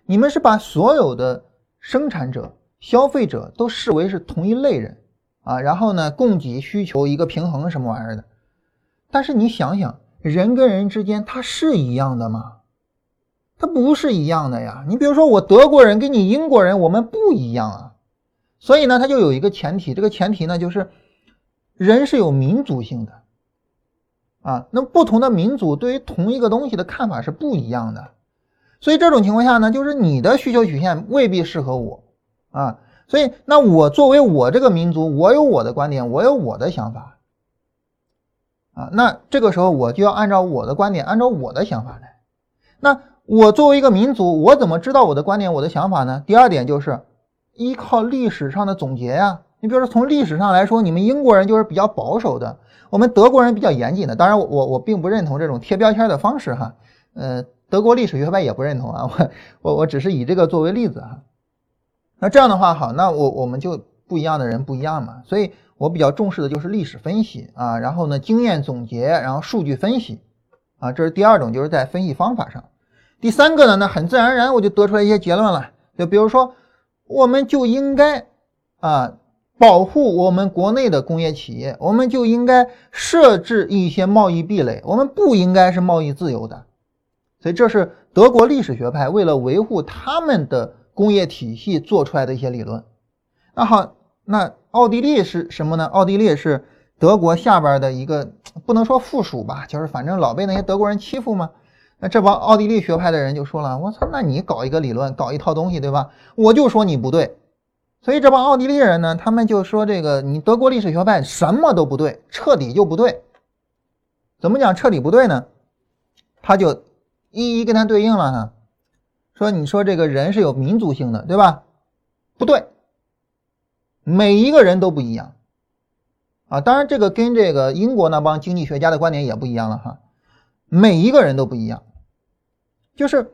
[0.06, 1.44] 你们是把所有的
[1.80, 4.98] 生产者、消费者都视为是同一类人
[5.44, 8.26] 啊，然后呢，供给需求一个平衡什么玩意儿的。
[9.12, 12.58] 但是你想想，人跟人之间他是一样的吗？
[13.60, 14.84] 他不是一样的呀。
[14.90, 17.94] 你比如说我德国人跟你英国人，我们不一样啊。
[18.58, 20.90] 所以呢，它就有一个前提，这个前提呢就是
[21.76, 23.12] 人是有民族性的
[24.42, 24.68] 啊。
[24.72, 28.12] 那不同的民族对于同一个东西的看法是不一样的。
[28.80, 32.04] 所以这种情况下呢，就是你的需求曲线未必适合我
[32.52, 32.78] 啊。
[33.08, 37.18] 所以那我作为我这个民族，我有我的观点，我有我的想法。
[38.74, 42.16] 啊，那这个时候我就要按照我的观点，按照我的想法来。
[42.80, 46.24] 那我作为一个民族，我怎么知道我的观点、我的想法呢？
[46.26, 47.02] 第二点就是
[47.54, 49.42] 依靠历史上的总结呀。
[49.60, 54.16] 你比如说从历史上来说，你们英国人就是比较保守的，我们德国人比较严谨的。
[54.16, 56.74] 当然，我我我并不认同这种贴标签的方式哈。
[57.14, 59.04] 呃，德国历史学派也不认同啊。
[59.04, 59.30] 我
[59.62, 61.20] 我我只是以这个作为例子哈。
[62.22, 65.52] 那这样的话，好，那我我们就不一样的人不一样嘛，所以。
[65.82, 70.20] 我比较重视的就是历史分析啊，然后呢，经验总结，然后数据分析
[70.78, 72.66] 啊，这是第二种，就是在分析方法上。
[73.20, 76.54] 第三个呢，那很自然而然我就得出来一些结论了，就比如说，
[77.08, 78.28] 我们就应该
[78.80, 79.14] 啊
[79.58, 86.64] 保护我们国内的工业企业，我们就应该设置一些贸易壁垒，我们不应该是贸易自由的。
[87.40, 92.84] 所以这是德国历史学派为了维护他们的工业体系做出来的一些理论。
[93.54, 93.96] 那好。
[94.24, 95.86] 那奥地利是什么呢？
[95.88, 96.64] 奥地利是
[97.00, 98.32] 德国下边的一个，
[98.66, 101.50] 不能说附属吧，就是反正老被那些德国人欺负嘛。
[101.98, 106.12] 那这帮奥地利学派的人就说了：“我操，那你搞一个理论，搞一套东西，对吧？
[106.36, 107.36] 我就说你不对。”
[108.04, 113.24] 所以这帮奥地利人呢，他们就说这个你德国历史学派什么都不对，彻底就不对。
[114.40, 115.46] 怎么讲彻底不对呢？
[116.44, 116.84] 他就
[117.32, 118.54] 一一跟他对应了哈，
[119.42, 121.64] 说你说这个人是有民族性的，对吧？
[122.38, 122.66] 不对。
[124.04, 125.34] 每一个人都不一样
[126.48, 130.00] 啊，当然这个跟这个英国那帮经济学家的观点也不一样了哈。
[130.70, 131.82] 每一个人都不一样，
[132.96, 133.34] 就是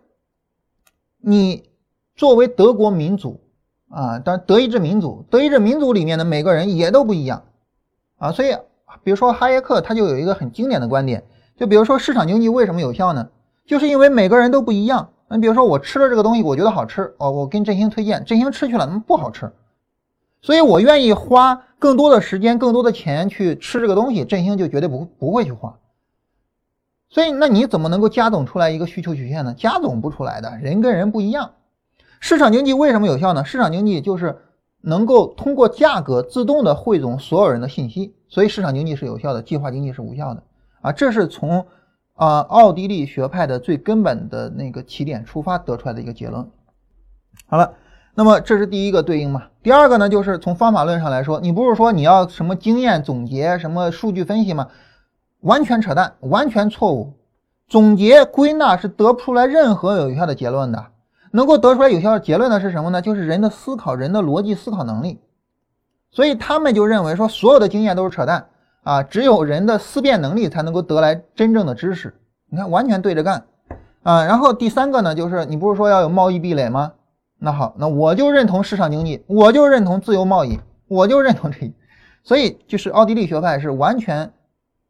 [1.18, 1.70] 你
[2.16, 3.42] 作为德国民族
[3.90, 7.44] 啊，当然德意志民族，德意志民族里面的每个人也都不一样
[8.18, 8.32] 啊。
[8.32, 8.56] 所以，
[9.04, 11.26] 比如说哈耶克他就有一个很经典的观点，
[11.58, 13.30] 就比如说市场经济为什么有效呢？
[13.66, 15.10] 就是因为每个人都不一样。
[15.30, 19.52] 你比如说我吃了这个东西，我觉得好吃哦，我跟振兴推荐，振兴吃去了，那么不好吃。
[20.42, 25.78] 所以我愿意花更多的时间、更多的钱去吃这个东西，振兴就绝对不不会去花。
[27.10, 29.54] 所以，那你怎么能够加总出来一个需求曲线呢？
[29.58, 31.52] 加总不出来的，人跟人不一样。
[32.20, 33.46] 市场经济为什么有效呢？
[33.46, 34.38] 市场经济就是
[34.82, 40.44] 能够通过价格自动的汇总所有人的信息，所以市场经济是有效的，计划经济是无效的
[40.82, 40.92] 啊。
[40.92, 41.66] 这是从
[42.18, 46.46] 啊奥地利学派的最根本的那个起点出发得出来的一个结论。
[47.48, 47.74] 好了。
[48.20, 49.44] 那么这是第一个对应嘛？
[49.62, 54.70] 第二个呢，就是从方法论上来说，你不是说你要什么经验总结、什么数据分析吗？
[55.42, 57.14] 完全扯淡，完全错误。
[57.68, 60.84] 总结归纳是得不出来任何有效的结论的。
[61.30, 63.04] 能够得出来有效的结论的是什么呢？
[63.04, 65.20] 就是人的思考，人的逻辑思考能力。
[66.10, 68.48] 所以他们就认为说，所有的经验都是扯淡
[68.88, 72.14] 啊，只有人的思辨能力才能够得来真正的知识。
[72.50, 73.44] 你看，完全对着干
[74.02, 74.24] 啊。
[74.24, 76.94] 然后第三个呢，就是你不是说要有贸易壁垒吗？
[77.38, 80.58] 那好，那我就认同市场经济，我就认同自由贸易，
[80.88, 81.70] 我就认同这，
[82.24, 84.32] 所以就是奥地利学派是完全，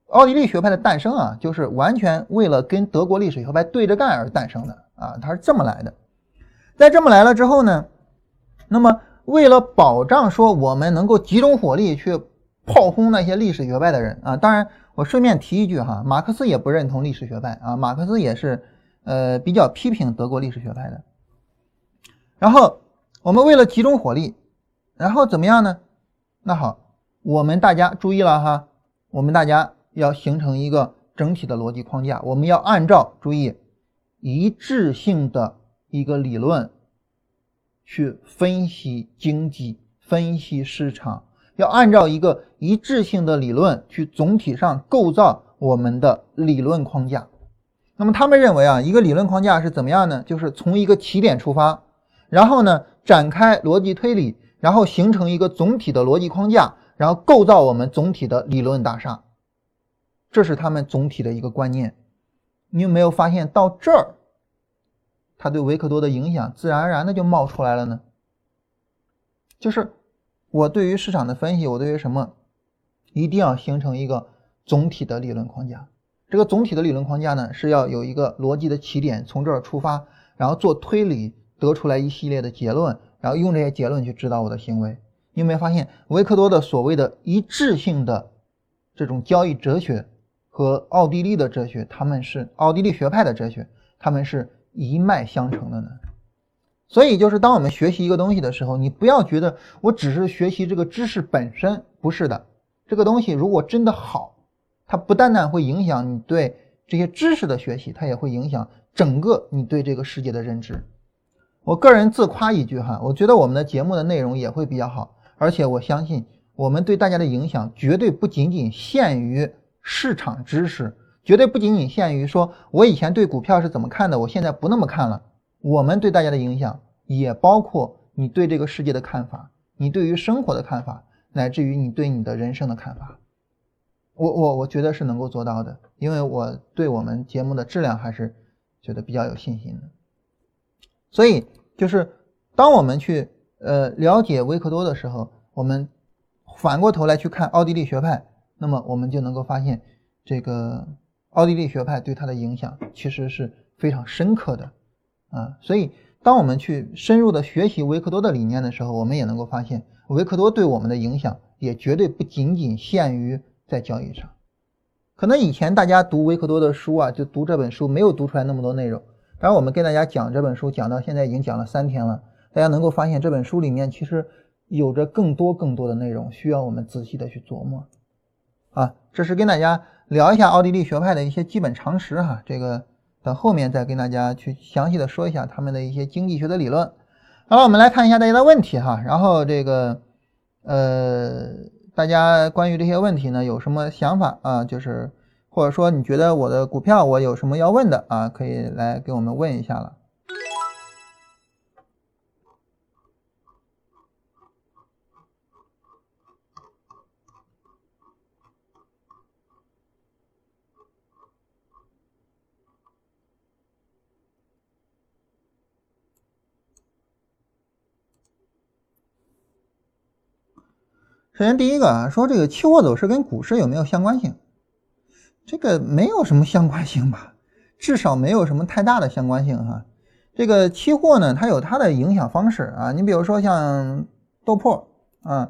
[0.10, 5.91] 奥地利学派的诞生啊，就是完全为了跟德国历史学派对着干而诞生的啊，它是这么来的。
[6.76, 7.84] 在这么来了之后呢，
[8.68, 12.22] 那么为了保障说我们能够集中火力去
[12.68, 18.61] 炮轰那些历史学派的人啊，当然我顺便提一句哈，马克思也不认同历史学派啊，马克思也是
[19.05, 21.01] 呃比较批评德国历史学派的。
[22.38, 22.82] 然后
[23.24, 24.36] 我们为了集中火力，
[24.95, 25.80] 然后怎么样呢？
[26.43, 26.78] 那好，
[27.24, 28.68] 我们大家注意了哈，
[29.11, 33.55] 我们大家要形成一个整体的逻辑框架，我们要按照注意
[34.20, 35.55] 一致性的
[35.89, 36.70] 一个理论
[37.86, 41.24] 去分析经济、分析市场，
[41.58, 47.28] 要按照一个一致性的理论去总体上构造我们的理论框架。
[47.97, 50.24] 那么他们认为啊，一个理论框架是怎么样呢？
[50.24, 51.84] 就是从一个起点出发。
[52.30, 59.24] 然后呢，展开逻辑推理，然后形成一个总体的逻辑框架，然后构造我们总体的理论大厦。
[60.30, 61.95] 这是他们总体的一个观念。
[62.70, 64.16] 你有没有发现到这儿，
[65.38, 68.01] 他对维克多的影响自然而然的就冒出来了呢？
[69.58, 69.93] 就是
[70.58, 72.34] 我对于市场的分析，我对于什么，
[73.14, 74.26] 一定要形成一个
[74.66, 75.88] 总体的理论框架。
[76.30, 80.03] 这个总体的理论框架呢，是要有一个逻辑的起点，从这儿出发，
[80.36, 84.97] 然后做推理，得出来一系列的结论，然后用这些结论去指导我的行为。
[85.34, 88.32] 你有没有发现，维克多的所谓的一致性的
[88.95, 90.08] 这种交易哲学
[90.49, 93.68] 和奥地利的哲学，他们是奥地利学派的哲学，
[93.99, 95.88] 他们是一脉相承的呢？
[96.90, 102.46] 所以，就是当我们学习一个东西的时候，你不要觉得我只是学习这个知识本身，不是的。
[102.88, 104.36] 这个东西如果真的好，
[104.86, 106.56] 它不单单会影响你对
[106.88, 110.82] 这些知识的学习，它也会影响整个你对这个世界的认知。
[111.66, 116.26] 我个人自夸一句哈，我觉得我们的节目的内容也会比较好，而且我相信
[116.56, 125.22] 我们对大家的影响绝对不仅仅限于市场知识，绝对不仅仅限于说我以前对股票是怎么看的，我现在不那么看了。
[125.60, 131.03] 我们对大家的影响也包括你对这个世界的看法，你对于生活的看法，
[131.34, 133.20] 乃至于你对你的人生的看法。
[134.14, 138.36] 我我我觉得是能够做到的，因为我对我们节目的质量还是
[138.82, 139.84] 觉得比较有信心的。
[141.12, 141.45] 所以
[141.78, 142.12] 就是
[142.55, 143.30] 当我们去
[143.60, 145.88] 呃了解维克多的时候，我们
[146.58, 148.26] 反过头来去看奥地利学派，
[148.58, 149.82] 那么我们就能够发现
[150.26, 150.88] 这个
[151.30, 154.72] 奥地利学派对他的影响其实是非常深刻的。
[155.30, 155.92] 啊，所以
[156.24, 164.30] 当我们去深入的学习维克多的理念的时候，我们也能够发现，维克多对我们的影响也绝对不仅仅限于在交易上。
[165.16, 169.02] 可能以前大家读维克多的书啊，就读这本书没有读出来那么多内容。
[169.40, 172.24] 当然，我们跟大家讲这本书，讲到现在已经讲了三天了，
[172.54, 174.26] 大家能够发现这本书里面其实
[174.68, 177.86] 有着更多更多的内容，需要我们仔细的去琢磨。
[178.72, 182.86] 啊，这是跟大家聊一下奥地利学派的一些基本常识哈，这个。
[183.28, 186.90] 等后面再跟大家去详细的说一下他们的一些经济学的理论。
[187.50, 189.04] 好了，我们来看一下大家的问题哈。
[189.06, 190.00] 然后这个
[190.64, 191.50] 呃，
[191.94, 194.64] 大家关于这些问题呢有什么想法啊？
[194.64, 195.12] 就是
[195.50, 198.30] 或者说你觉得我的股票我有什么要问的啊？
[198.30, 199.97] 可以来给我们问一下了。
[221.38, 224.34] 首先，第一个啊，说这个期货走势跟股市有没有相关性？
[225.46, 227.34] 这个没有什么相关性吧，
[227.78, 229.86] 至少没有什么太大的相关性哈。
[230.34, 232.92] 这个期货呢，它有它的影响方式啊。
[232.92, 234.04] 你比如说像
[234.44, 234.86] 豆粕
[235.22, 235.48] 啊，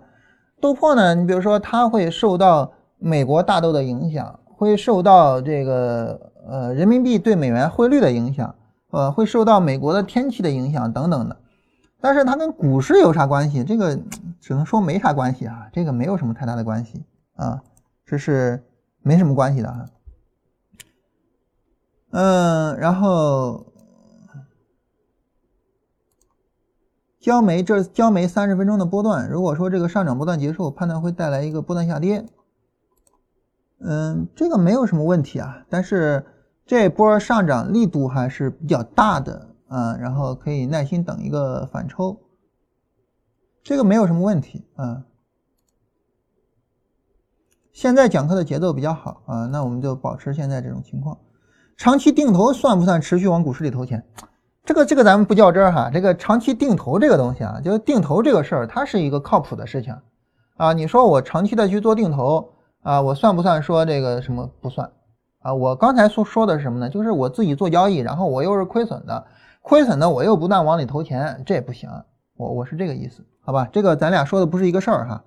[0.59, 6.19] 豆粕呢，你比如说它会受到美国大豆的影响，会受到这个
[6.49, 8.53] 呃人民币对美元汇率的影响，
[8.91, 11.37] 呃，会受到美国的天气的影响等等的。
[12.07, 13.65] 但是它跟股市有啥关系？
[13.65, 13.93] 这个
[14.39, 17.03] 只能说没啥关系啊，这个没有什么太大的关系
[17.35, 17.61] 啊，
[18.05, 18.63] 这是
[19.01, 19.85] 没什么关系的啊。
[22.11, 23.65] 嗯，然后
[27.19, 32.25] 焦煤这焦煤三十分钟的波段，如果说这个上涨波段结束，判断会带来一个波段下跌。
[33.81, 36.25] 嗯，这个没有什么问题啊，但是
[36.65, 39.46] 这波上涨力度还是比较大的。
[39.67, 42.19] 啊，然后可以耐心等一个反抽，
[43.63, 45.03] 这个没有什么问题啊。
[47.71, 51.17] 现在讲课的节奏比较好啊，那我们就保持现在这种情况。
[51.75, 54.03] 长期定投算不算持续往股市里投钱？
[54.65, 55.91] 这个这个咱们不较真儿哈。
[55.93, 59.95] 这个长期定投这个东西啊，就是定投这个事儿，它是一个靠谱的事情
[60.55, 60.73] 啊。
[60.73, 64.91] 你说我长期的去做定投啊，我算不算说这个什么不算
[65.39, 65.53] 啊？
[65.53, 66.89] 我刚才所说的是什么呢？
[66.89, 69.27] 就是我自己做交易，然后我又是亏损的。
[69.67, 71.89] 亏损的我又不断往里投钱，这也不行。
[72.37, 73.67] 我我是这个意思，好吧？
[73.69, 75.25] 这个咱俩说的不是一个事儿哈。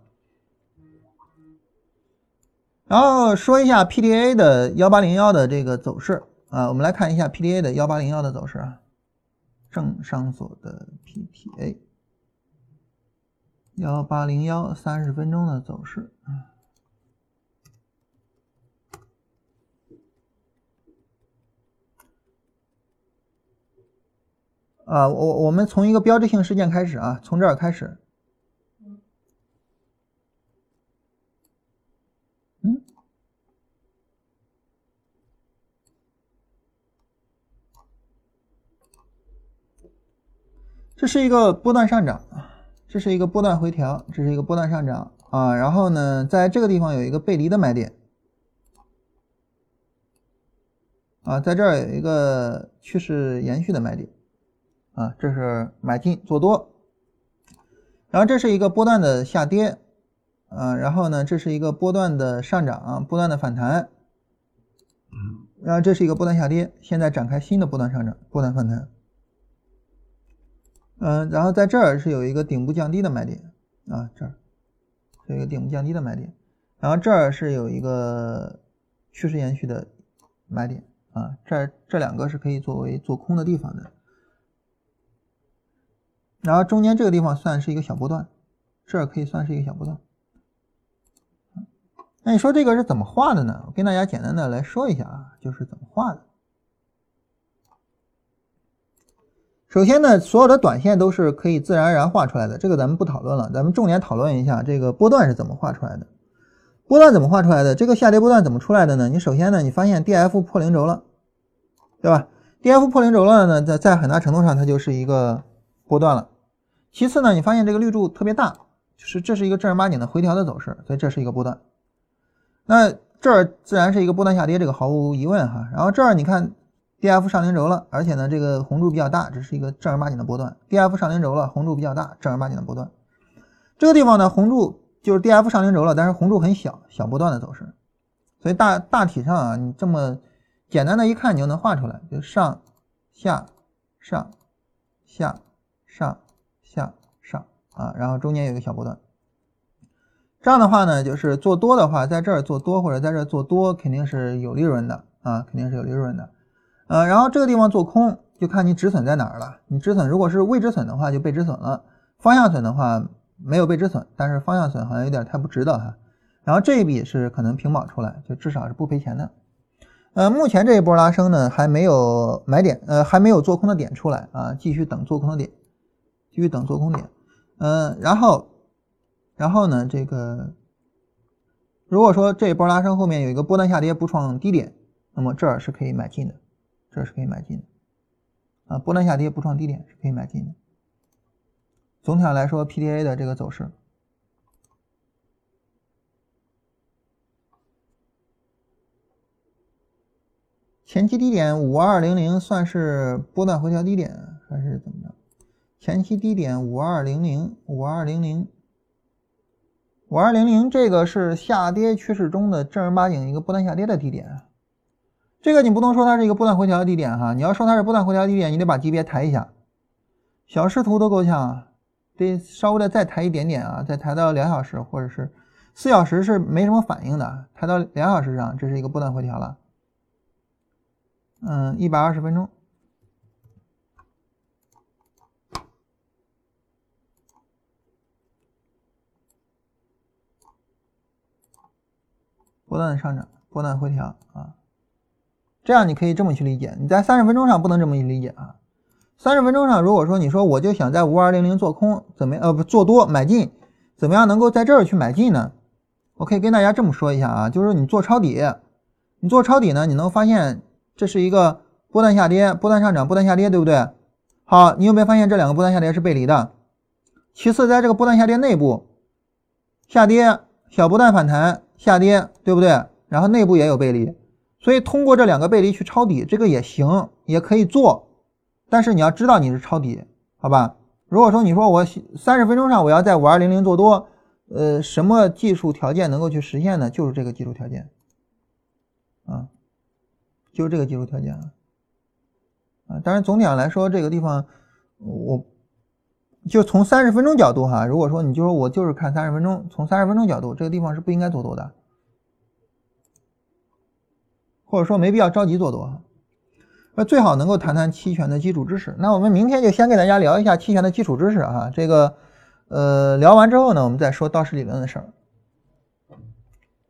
[2.86, 8.80] 然后说一下 PDA 的幺八零幺的这个走势啊，我们来看一下 PDA 的幺八零幺的走势啊，
[9.70, 11.76] 正商所的 PTA
[13.74, 16.49] 幺八零幺三十分钟的走势啊。
[24.90, 27.96] 啊，我我们从一个标志性事件开始啊，从这儿开始。
[32.62, 32.82] 嗯，
[40.96, 42.20] 这是一个波段上涨，
[42.88, 45.54] 这是一个波段回调，这是一个波段上涨啊。
[45.54, 47.92] 然后呢，在这个地方有一个背离的买点，
[51.22, 54.08] 啊，在这儿有一个趋势延续的买点。
[55.00, 56.74] 啊，这是买进做多，
[58.10, 59.78] 然后这是一个波段的下跌，
[60.48, 63.88] 啊，然后呢，这是一个波段的上涨，波段的反弹，
[65.62, 68.90] 然后这是一个波段下跌，现在展开新的波段上涨，波段反弹。
[70.98, 73.50] 嗯，然后在这儿是有一个顶部降低的买点
[73.88, 74.34] 啊，这儿
[75.28, 76.34] 有一个顶部降低的买点，
[76.78, 78.60] 然后这儿是有一个
[79.12, 79.86] 趋势延续的
[80.46, 83.90] 买点啊，这这两个是可以作为做空的地方的，
[86.42, 88.26] 然后中间这个地方算是一个小波段，
[88.86, 89.98] 这儿可以算是一个小波段。
[92.22, 93.62] 那你说这个是怎么画的呢？
[93.66, 96.20] 我跟大家简单的来说一下啊，就是怎么画的。
[99.68, 106.06] 首先呢，所有的短线都是可以自然而然画出来的，这个咱们不讨论了，咱们重点讨论一下这个波段是怎么画出来的。
[106.88, 107.74] 波段怎么画出来的？
[107.74, 109.08] 这个下跌波段怎么出来的呢？
[109.08, 111.04] 你首先呢，你发现 D F 破零轴了，
[112.02, 112.26] 对吧
[112.60, 115.44] ？D F 破零轴了呢，在在很大程度上它就是一个
[115.86, 116.29] 波段了。
[116.92, 118.50] 其次呢，你发现这个绿柱特别大，
[118.96, 121.60] 就是这是一个正儿八经的回调的走势，所以这是一个波段。
[122.66, 125.68] 那这儿自然是一个波段下跌，这个毫无疑问哈。
[125.72, 126.52] 然后这儿你看。
[127.02, 130.54] D F 上零轴了，而且呢，这个红柱比较大，这是一个正儿八经的波段。
[130.68, 132.90] D F 上零轴了，红柱比较大，正儿八经的波段。
[133.78, 137.72] 这个地方呢，红柱就是 D F 上零轴了，但是红柱很小，小波段的走势。
[138.42, 140.18] 所以大大体上啊，你这么
[140.68, 142.60] 简单的一看，你就能画出来，就上
[143.14, 143.46] 下
[143.98, 144.30] 上
[145.06, 145.40] 下上下
[145.86, 146.18] 上
[147.80, 148.98] 啊，然后中间有一个小波段。
[150.42, 156.30] 这样的话呢，就是做多的话，在这儿做多或者在这儿做多，肯定是有利润的啊，肯定是有利润的。
[156.88, 159.58] 呃，然后这个地方做空，就看你止损在哪儿了。
[159.66, 161.82] 你止损如果是未止损的话，就被止损了；
[162.18, 165.96] 方向损的话，没有被止损，但是方向损好像有点太不值得哈。
[166.42, 169.30] 然后这一笔是可能平保出来，就至少是不赔钱的。
[170.14, 175.50] 呃，目前这一波拉升呢，还没有买点，呃，还没有做空的点出来啊，继续等做空的点，
[176.30, 177.04] 继续等做空点。
[177.60, 178.48] 嗯，然后，
[179.36, 180.54] 然后呢，这个
[181.86, 184.74] 如果说这一波拉升后面有一个波段下跌不创低点，
[185.12, 186.34] 那么这儿是可以买进的。
[186.92, 187.64] 这是可以买进的，
[188.74, 190.52] 啊，波段下跌不创低点是可以买进的。
[192.02, 193.70] 总体上来说，PDA 的这个走势，
[200.84, 204.10] 前期低点五二零零算是波段回调低点
[204.48, 204.99] 还是怎么？
[205.80, 208.46] 前期低点五二零零五二零零
[210.10, 214.42] 五二零零，这个是下跌趋势中的正儿八经一个波段下跌的低点。
[215.40, 219.50] 这个你不能说它是一个波段回调的低点哈，你要说它是波段回调低点，你得把级别抬一下，
[220.46, 221.68] 小时图都够呛啊，
[222.14, 225.32] 得稍微的再抬一点点啊，再抬到两小时或者是
[225.74, 229.56] 四小时是没什么反应的，抬到两小时上，这是一个波段回调了。
[231.40, 232.50] 嗯，一百二十分钟，
[242.70, 244.54] 波段上涨，波段回调啊。
[245.64, 248.54] 这样你可以这么去理解，你在三十分钟上不能这么去理解啊。
[249.18, 253.50] 三十分钟上，如果说你说我就想在五二零零做空，怎么呃不做多买进，
[253.96, 255.50] 怎么样能够在这儿去买进呢？
[256.14, 258.40] 我可以跟大家这么说一下啊，就是你做抄底，
[259.18, 260.62] 你做抄底呢，你能发现
[260.94, 263.88] 这是一个波段下跌、波段上涨、波段下跌，对不对？
[264.44, 266.52] 好，你有没有发现这两个波段下跌是背离的？
[267.34, 268.86] 其次，在这个波段下跌内部，
[269.88, 270.38] 下跌
[270.68, 272.68] 小波段反弹下跌，对不对？
[273.08, 274.14] 然后内部也有背离。
[274.58, 278.06] 所以通过这两个背离去抄底，这个也行，也可以做，
[278.68, 280.04] 但是你要知道你是抄底，
[280.36, 280.76] 好吧？
[281.08, 281.86] 如果说你说我
[282.18, 284.08] 三十分钟上我要在五二零零做多，
[284.54, 286.90] 呃，什么技术条件能够去实现呢？
[286.90, 287.88] 就是这个技术条件，
[289.24, 289.48] 啊，
[290.52, 291.40] 就是这个技术条件啊，
[292.88, 294.44] 啊，当然总体上来说，这个地方
[294.98, 295.46] 我
[296.48, 301.70] 就从三十分钟角度哈，如果说你就说我就是看三十分钟，从三十分钟角度，这个地方是不应该做多的。
[304.64, 306.00] 或者说没必要着急做多，
[306.94, 308.94] 那最好能够谈谈期权的基础知识。
[308.98, 311.70] 那我们明天就先给大家聊一下期权的基础知识啊。
[311.74, 312.14] 这个，
[312.68, 315.08] 呃，聊完之后呢，我们再说道氏理论的事儿。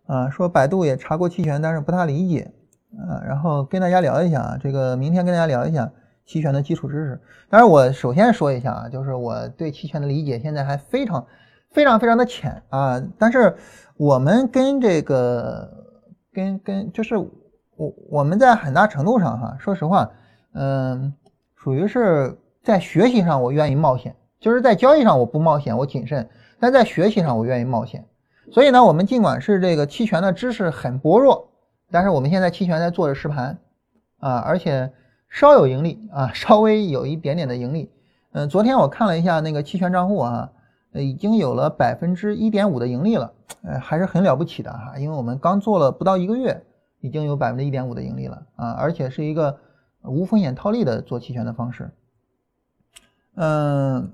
[0.06, 2.52] 啊，说百度也查过期权，但是不太理解
[2.98, 3.22] 啊。
[3.24, 5.90] 然后跟大家聊一下啊，这个明天跟大家聊一下
[6.30, 7.20] 期权的基础知识。
[7.48, 11.26] 当然，我首先说一下啊，就是我对期权的理解现在还非常、
[11.70, 13.02] 非常、非常的浅啊。
[13.18, 13.56] 但是
[13.96, 15.68] 我们跟这个、
[16.32, 17.14] 跟跟就是。
[17.80, 20.10] 我我们在很大程度上哈，说实话，
[20.52, 21.14] 嗯，
[21.56, 26.28] 属于是在学习上我愿意冒险，就是在交易上我不冒险，我谨慎，
[26.58, 28.04] 但在学习上我愿意冒险。
[28.52, 31.48] 所以呢，我们尽管是这个期权的知识很薄弱，
[31.90, 33.56] 但是我们现在期权在做着实盘
[34.18, 34.92] 啊，而且
[35.30, 37.90] 稍有盈利啊， 稍微有一点点的盈利。
[38.32, 40.50] 嗯，昨天我看了一下那个期权账户啊，
[40.92, 43.32] 已经有了百分之一点五的盈利了，
[43.62, 44.98] 呃，还是很了不起的哈。
[44.98, 46.62] 因为我们刚做了不到一个月，
[47.00, 49.58] 已经有百分之一点五的盈利了啊，而且是一个
[50.02, 51.90] 无风险套利的做期权的方式。
[53.36, 54.12] 嗯，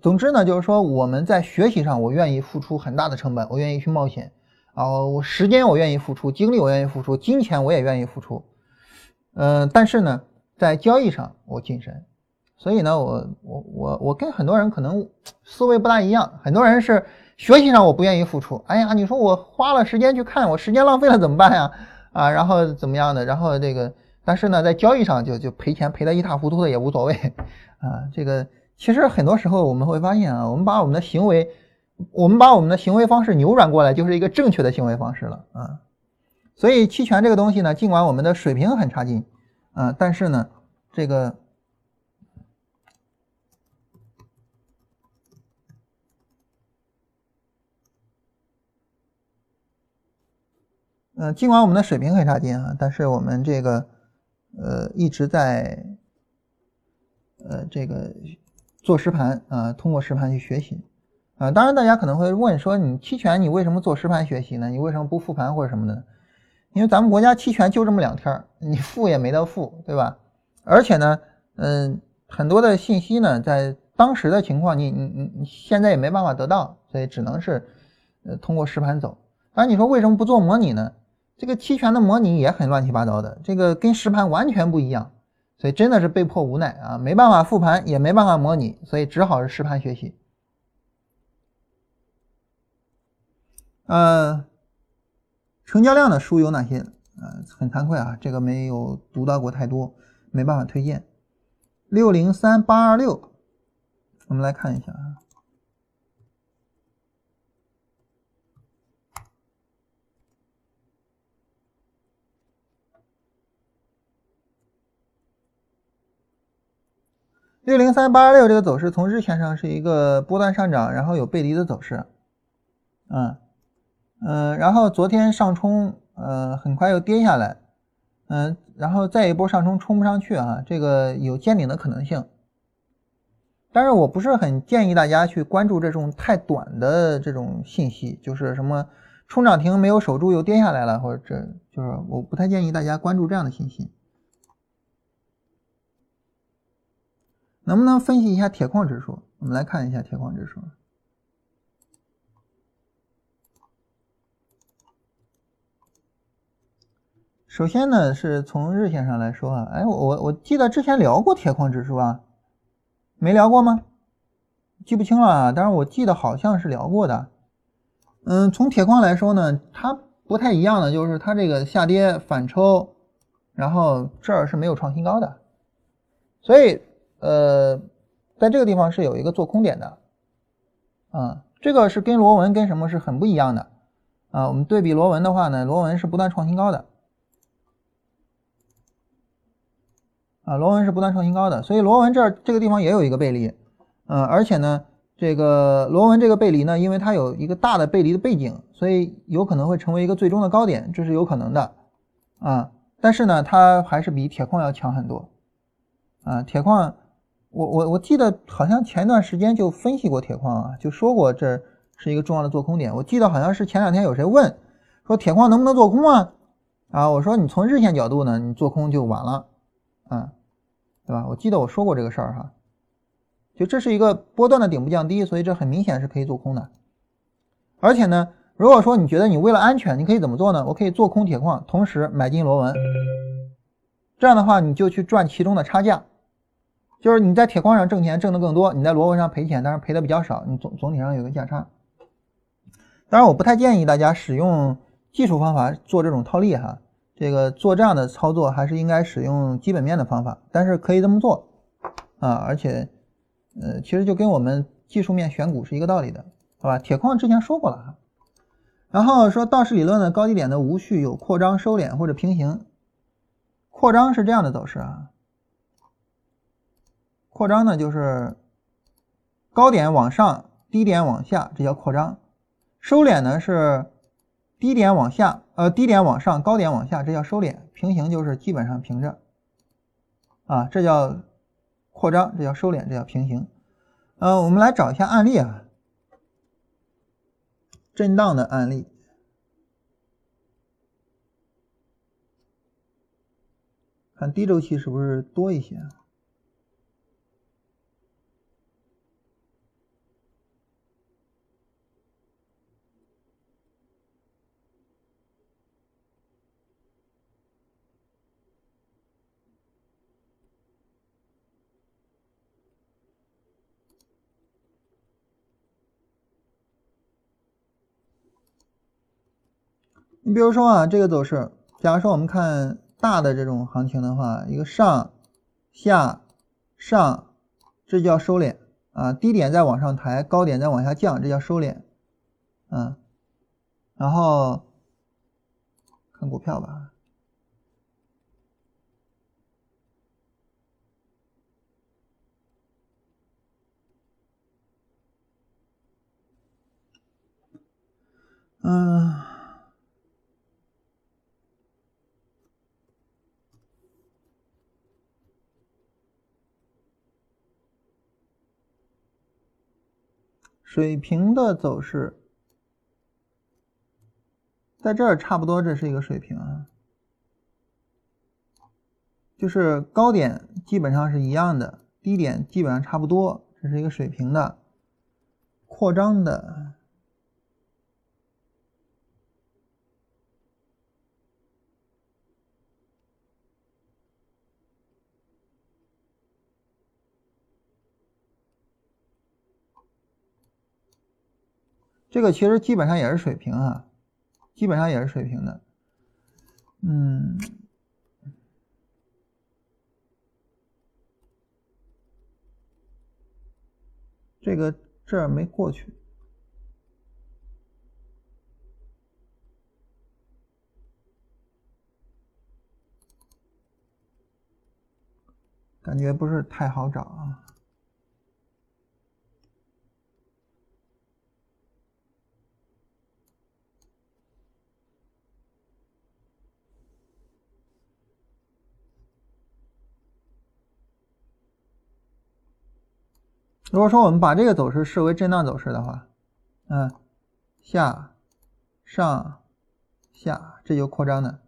[0.00, 4.32] 总之呢，就是说我们在学习上，我愿意付出很大的成本，我愿意去冒险
[4.74, 8.44] 啊，我时间我愿意付出，精力我愿意付出，金钱我也愿意付出。
[9.34, 10.20] 嗯，但是呢，
[10.56, 12.04] 在交易上我谨慎。
[12.58, 15.08] 所以呢，我我我我跟很多人可能
[15.42, 16.32] 思维不大一样。
[16.44, 17.04] 很多人是
[17.36, 21.70] 学习上我不愿意付出，哎呀，你说我花了时间去看，我时间浪费了怎么办呀？
[22.12, 23.24] 啊，然后怎么样的？
[23.24, 23.92] 然后这个，
[24.24, 27.14] 但是呢，在交易上就就赔钱赔得一塌糊涂的也无所谓
[27.80, 28.06] 啊。
[28.12, 28.46] 这个
[28.76, 31.50] 其实很多时候我们会发现啊，我们把我们的行为，
[32.12, 35.80] 我们把我们的行为方式扭转过来，就是一个正确的行为方式了啊。
[36.54, 39.24] 所以期权这个东西呢，尽管我们的水平很差劲
[39.72, 40.50] 啊，但是呢，
[40.92, 41.36] 这个。
[51.14, 53.86] 嗯，尽管我们的水平很差劲啊，但是我们这个
[54.58, 55.86] 呃一直在
[57.48, 58.12] 呃这个
[58.82, 60.82] 做实盘啊，通过实盘去学习
[61.36, 61.50] 啊。
[61.50, 64.68] 当然，大家可能会问说，你期权你为什么做实盘学习呢？
[64.68, 66.04] 你为什么不复盘或者什么的？
[66.72, 70.16] 因为咱们国家期权就这么两天你复也没得复，对吧？
[70.64, 71.18] 而且呢，
[71.56, 77.66] 嗯，很多的信息呢，在当时的情况，你你你你现在也没办法得到，所以只能是
[78.24, 79.18] 呃通过实盘走。
[79.54, 80.92] 当然，你说为什么不做模拟呢？
[81.36, 85.10] 这个期权的模拟也很乱七八糟的，这个跟实盘完全不一样，
[85.58, 90.14] 所以真的是被迫无奈啊，没办法复盘，也没办法模拟，所以只好是实盘学习。
[93.86, 94.44] 呃，
[95.72, 96.80] 成交量的书有哪些？
[97.18, 99.94] 呃，很惭愧啊，这个没有读到过太多，
[100.30, 101.06] 没办法推荐。
[101.88, 103.32] 六零三八二六，
[104.26, 105.16] 我们来看一下啊。
[117.62, 122.04] 六零三八二六这个走势从日线上是一个波段上涨，然后有背离的走势，
[123.08, 123.38] 嗯
[124.24, 127.56] 嗯，然后昨天上冲，呃，很快又跌下来，
[128.28, 132.24] 嗯，然后再一波上冲冲不上去啊，这个有见顶的可能性，
[133.72, 138.88] 但是我不是很建议大家去关注这种太短的这种信息，就是什么
[139.26, 141.40] 冲涨停没有守住又跌下来了，或者这
[141.72, 143.90] 就是我不太建议大家关注这样的信息。
[147.64, 149.22] 能不能分析一下铁矿指数？
[149.38, 150.60] 我们来看一下铁矿指数。
[157.52, 162.20] 首先呢，是从日线上来说啊，哎，我我记得之前聊过铁矿指数啊，
[163.18, 163.82] 没聊过吗？
[164.86, 167.26] 记不清了啊，但是我记得好像是聊过的。
[168.24, 172.94] 嗯，从铁矿来说呢，它不太一样的就是它这个下跌反抽，
[173.52, 175.36] 然后这儿是没有创新高的，
[176.40, 176.80] 所以。
[177.20, 177.78] 呃，
[178.38, 179.98] 在这个地方是有一个做空点的，
[181.10, 183.68] 啊，这个是跟螺纹跟什么是很不一样的
[184.30, 184.48] 啊。
[184.48, 186.86] 我们对比螺纹的话呢，螺纹是不断创新高的，
[190.44, 193.52] 啊，螺纹是不断创新高的，所以螺纹这儿这个地方也有一个背离，
[194.08, 194.82] 嗯，而且呢，
[195.16, 201.72] 这个螺纹这个背离呢，因为它有一个大的背离的背景，所以有可能会成为一个最终的高点，这是有可能的，
[202.40, 202.70] 啊，
[203.00, 205.28] 但是呢，它还是比铁矿要强很多，
[206.24, 206.94] 啊，铁矿。
[207.54, 211.60] 我我我记得好像前段时间就分析过铁矿啊，就说过这
[211.98, 212.96] 是一个重要的做空点。
[212.96, 214.56] 我记得好像是前两天有谁问
[215.06, 216.32] 说铁矿能不能做空啊？
[216.92, 219.44] 啊，我说你从日线角度呢，你做空就晚了，
[220.12, 220.32] 啊，
[221.06, 221.26] 对吧？
[221.28, 222.52] 我记得我说过这个事儿哈，
[223.56, 226.68] 就这是一个波段的顶部降低，所以这很明显是可以做空的。
[227.80, 230.64] 而且呢，如果说你觉得你为了安全，你可以怎么做呢？
[230.66, 232.74] 我可以做空铁矿，同时买进螺纹，
[234.18, 236.04] 这样的话你就去赚其中的差价。
[237.00, 241.66] 就是你在铁矿上挣钱挣的更多，你在螺纹上赔钱，但是赔的比较少，你总总体上有个价差。
[243.08, 244.76] 当然，我不太建议大家使用
[245.10, 246.78] 技术方法做这种套利哈，
[247.14, 251.48] 这个做这样的操作还是应该使用基本面的方法，但是可以这么做
[252.18, 252.88] 啊，而且
[253.60, 256.24] 呃，其实就跟我们技术面选股是一个道理的，
[256.58, 256.78] 好吧？
[256.78, 257.94] 铁矿之前说过了哈，
[258.90, 262.64] 然后说道氏理论的高低点的无序有扩张、收敛或者平行，
[263.70, 265.10] 扩张是这样的走势啊。
[267.28, 268.36] 扩张呢，就是
[269.52, 272.16] 高点往上，低点往下，这叫扩张；
[272.80, 273.86] 收敛呢是
[274.62, 277.58] 低点往下，呃，低点往上，高点往下，这叫收敛。
[277.72, 279.20] 平行就是基本上平着，
[280.46, 281.20] 啊，这叫
[281.90, 283.48] 扩张，这叫收敛，这叫平行。
[284.20, 285.64] 呃，我们来找一下案例啊，
[287.92, 288.86] 震荡的案例，
[294.14, 295.88] 看低周期是不是多一些啊？
[320.22, 321.50] 你比如说啊，这个走势，
[321.80, 325.12] 假如说我们看大的这种行情的话，一个上
[325.72, 326.22] 下
[326.78, 327.26] 上，
[327.84, 328.56] 这叫收敛。
[328.92, 331.78] 啊，低点再往上抬，高点再往下降，这叫收敛，
[332.68, 332.94] 嗯，
[333.96, 334.62] 然后
[336.12, 336.90] 看股票吧，
[348.62, 349.41] 嗯。
[360.72, 362.18] 水平的走势，
[364.78, 366.66] 在这儿差不多，这是一个水平啊，
[369.36, 374.56] 就是高点基本上是一样的，低点基本上差不多，这是一个水平的
[375.66, 376.72] 扩张的。
[392.12, 393.86] 这个其实基本上也是水平啊，
[394.54, 395.62] 基本上也是水平的，
[396.82, 397.38] 嗯，
[404.42, 404.74] 这个
[405.06, 405.90] 这儿没过去，
[415.80, 417.42] 感觉不是太好找啊。
[433.72, 436.06] 如果说我们把这个走势视为震荡走势的话，
[436.68, 436.92] 嗯，
[437.62, 438.10] 下、
[438.84, 439.38] 上、
[440.12, 441.38] 下，这就扩张的，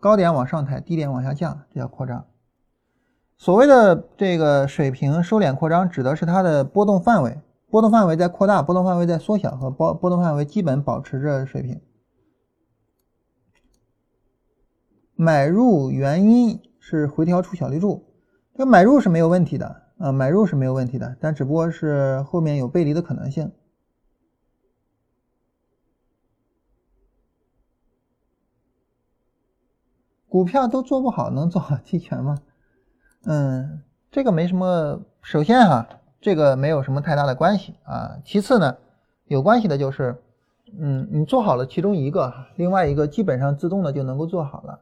[0.00, 2.24] 高点往上抬，低点往下降，这叫扩张。
[3.36, 11.78] 所谓的这个水平收敛扩张，指的是它的波动范围，波动范围在扩大，波动范围在缩小，和波波动范围基本保持着水平。
[15.14, 18.06] 买入原因是回调出小绿柱，
[18.54, 19.81] 这买入是没有问题的。
[20.02, 23.52] 啊，买入是没有问题的，但只不过是后面有背离的可能性。
[30.28, 32.42] 股票都做不好，能做好期权吗？
[33.26, 35.00] 嗯，这个没什么。
[35.22, 35.86] 首先哈，
[36.20, 38.18] 这个没有什么太大的关系啊。
[38.24, 38.76] 其次呢，
[39.26, 40.20] 有关系的就是，
[40.76, 44.80] 嗯，你做好了其中一个，另外一个基本上自动的就能够做好了。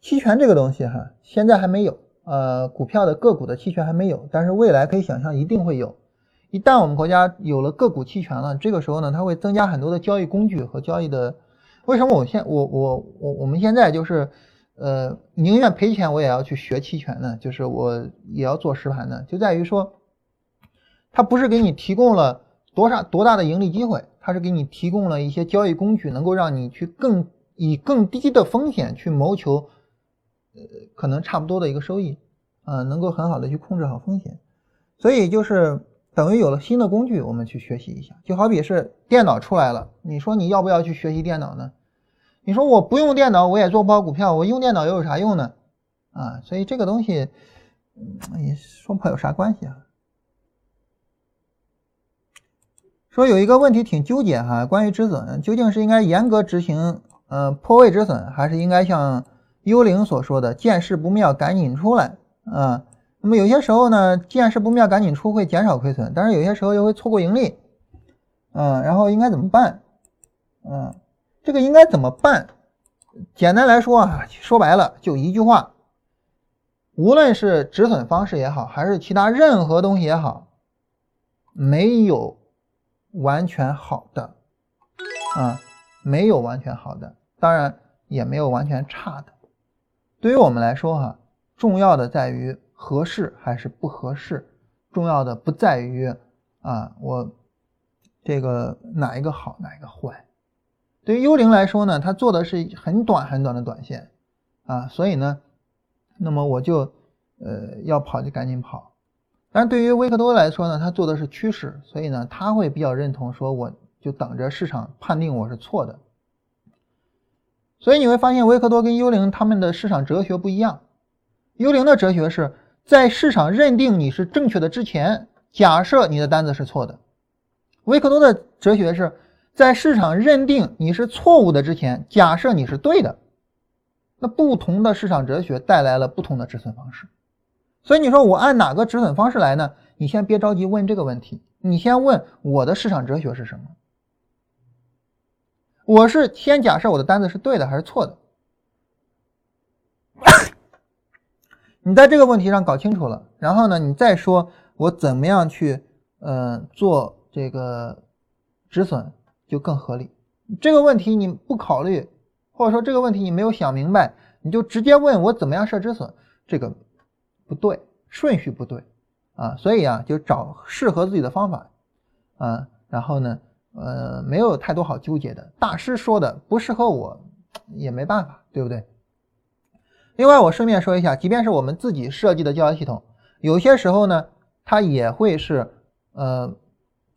[0.00, 1.98] 期权这个东西哈，现在还没有。
[2.26, 5.94] 呃，股票的个股的期权还没有，但是未来可以想象一定会有。
[6.50, 11.36] 一旦我们国家有了个股期权了，这个时候呢，它会增加很多的交易工具和交易的。
[11.84, 14.28] 为什么我现我我我我们现在就是
[14.74, 17.38] 呃宁愿赔钱我也要去学期权呢？
[17.40, 19.92] 就是我也要做实盘呢，就在于说，
[21.12, 22.40] 它不是给你提供了
[22.74, 29.68] 多少多大的盈利机会，它是给你提供了一些交易工具，能够让你去更以更低的风险去谋求。
[30.56, 30.62] 呃，
[30.94, 32.16] 可能差不多的一个收益，
[32.64, 34.38] 啊，能够很好的去控制好风险，
[34.96, 35.78] 所以就是
[36.14, 41.72] 等于有了新的工具，我们去学习一下，就好比是电脑出来了，你说你要不要去学习电脑呢？
[42.42, 45.52] 你说我不用电脑我也做不好股票，我用电脑又有啥用呢？
[46.12, 47.28] 啊，所以这个东西，
[48.38, 49.76] 也说不好有啥关系啊。
[53.10, 59.24] 说有一个问题挺纠结哈，关于止损，究竟是应该严格执行，呃，破位止损，还是应该像？
[59.66, 62.16] 幽灵所说的“见势不妙，赶紧出来”
[62.46, 62.84] 啊，
[63.20, 67.58] 那么有些时候呢，见势不妙赶紧出会减少亏损，但是有些时候又会错过盈利，
[68.52, 69.82] 嗯，然后应该怎么办？
[70.62, 70.94] 嗯，
[71.42, 72.46] 这个应该怎么办？
[73.34, 75.72] 简单来说啊，说白了就一句话：
[76.94, 80.46] 无论是止损方式也好，还是其他任何东西也好，
[81.52, 82.38] 没有
[83.10, 84.34] 完全好的
[85.36, 85.58] 啊，
[86.04, 87.76] 没有完全好的，当然
[88.06, 89.32] 也没有完全差的。
[90.26, 91.16] 对于我们来说，哈，
[91.56, 94.44] 重要的在于合适还是不合适，
[94.90, 96.12] 重要的不在于
[96.62, 97.30] 啊，我
[98.24, 100.24] 这个哪一个好，哪一个坏？
[101.04, 104.10] 对于幽灵来说呢，它做的是很短很短的短线
[104.64, 105.38] 啊，所以呢，
[106.18, 106.92] 那么我就
[107.38, 108.94] 呃要跑就赶紧跑。
[109.52, 115.96] 但对于维克多来说呢，它做的是趋势，所以呢，他会比较认同说，我就等着市场判定我是错的。
[117.78, 120.80] 所以你会发现，维克多跟幽灵他们的市场哲学不一样。
[121.56, 122.54] 幽灵的哲学是
[122.84, 126.98] 在市场认定你是正确的之前，假设你的单子是错的；
[127.84, 129.12] 维克多的哲学是
[129.54, 133.18] 在市场认定你是错误的之前，假设你是对的。
[134.18, 137.06] 那不同的市场哲学带来了不同的止损方式。
[137.82, 139.72] 所以你说我按哪个止损方式来呢？
[139.96, 143.75] 你先别着急问这个问题，你先问我的市场哲学是什么。
[145.86, 148.18] 我是先假设我的单子是对的还是错的？
[151.80, 155.80] 你在这个问题上搞清楚了，然后呢，你再说我怎么样去，
[156.18, 158.02] 嗯，做这个
[158.68, 159.12] 止损
[159.46, 160.10] 就更合理。
[160.60, 162.08] 这个问题你不考虑，
[162.50, 166.12] 或者说这个问题你没有想明白，你就直接问我怎么样设止损，
[166.48, 166.74] 这个
[167.46, 168.82] 不对，顺序不对
[169.36, 169.54] 啊。
[169.56, 171.70] 所以啊，就找适合自己的方法
[172.38, 173.38] 啊，然后呢。
[173.76, 175.52] 呃，没有太多好纠结的。
[175.58, 177.24] 大师说的不适合我，
[177.74, 178.84] 也没办法，对不对？
[180.16, 183.02] 另外，我顺便说一下，即便是我们自己设计的交易系统，
[183.40, 184.26] 有些时候呢，
[184.64, 185.70] 它也会是，
[186.12, 186.56] 呃，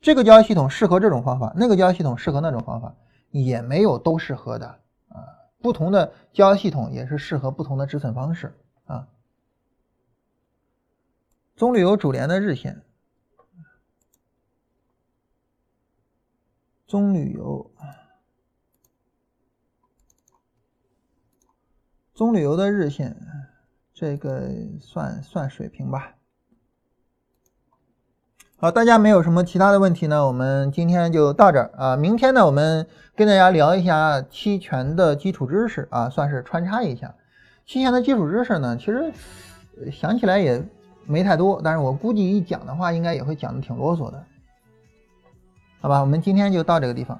[0.01, 2.93] 这个交易系统适合这种方法，那个交易系统适合那种方法，
[3.31, 5.23] 也没有都适合的啊。
[5.61, 8.53] 不同的交易系统也是适合不同的止损方式
[8.85, 9.07] 啊。
[11.55, 12.81] 棕榈油主联的日线。
[16.89, 17.69] 棕榈油，
[22.15, 23.15] 棕榈油的日线，
[23.93, 24.49] 这个
[24.81, 26.15] 算算水平吧。
[28.57, 31.95] 好，大家没有什么其他的问题呢，我们今天就到这儿啊。
[31.95, 37.13] 明天呢，我们跟大家聊一下期权的基础知识啊，算是穿插一下。
[37.67, 39.13] 期权的基础知识呢，其实
[39.91, 40.67] 想起来也
[41.05, 44.25] 没太多，但是我估计一讲的话，应该也会讲的挺啰嗦的。
[45.81, 47.19] 好吧，我们今天就到这个地方。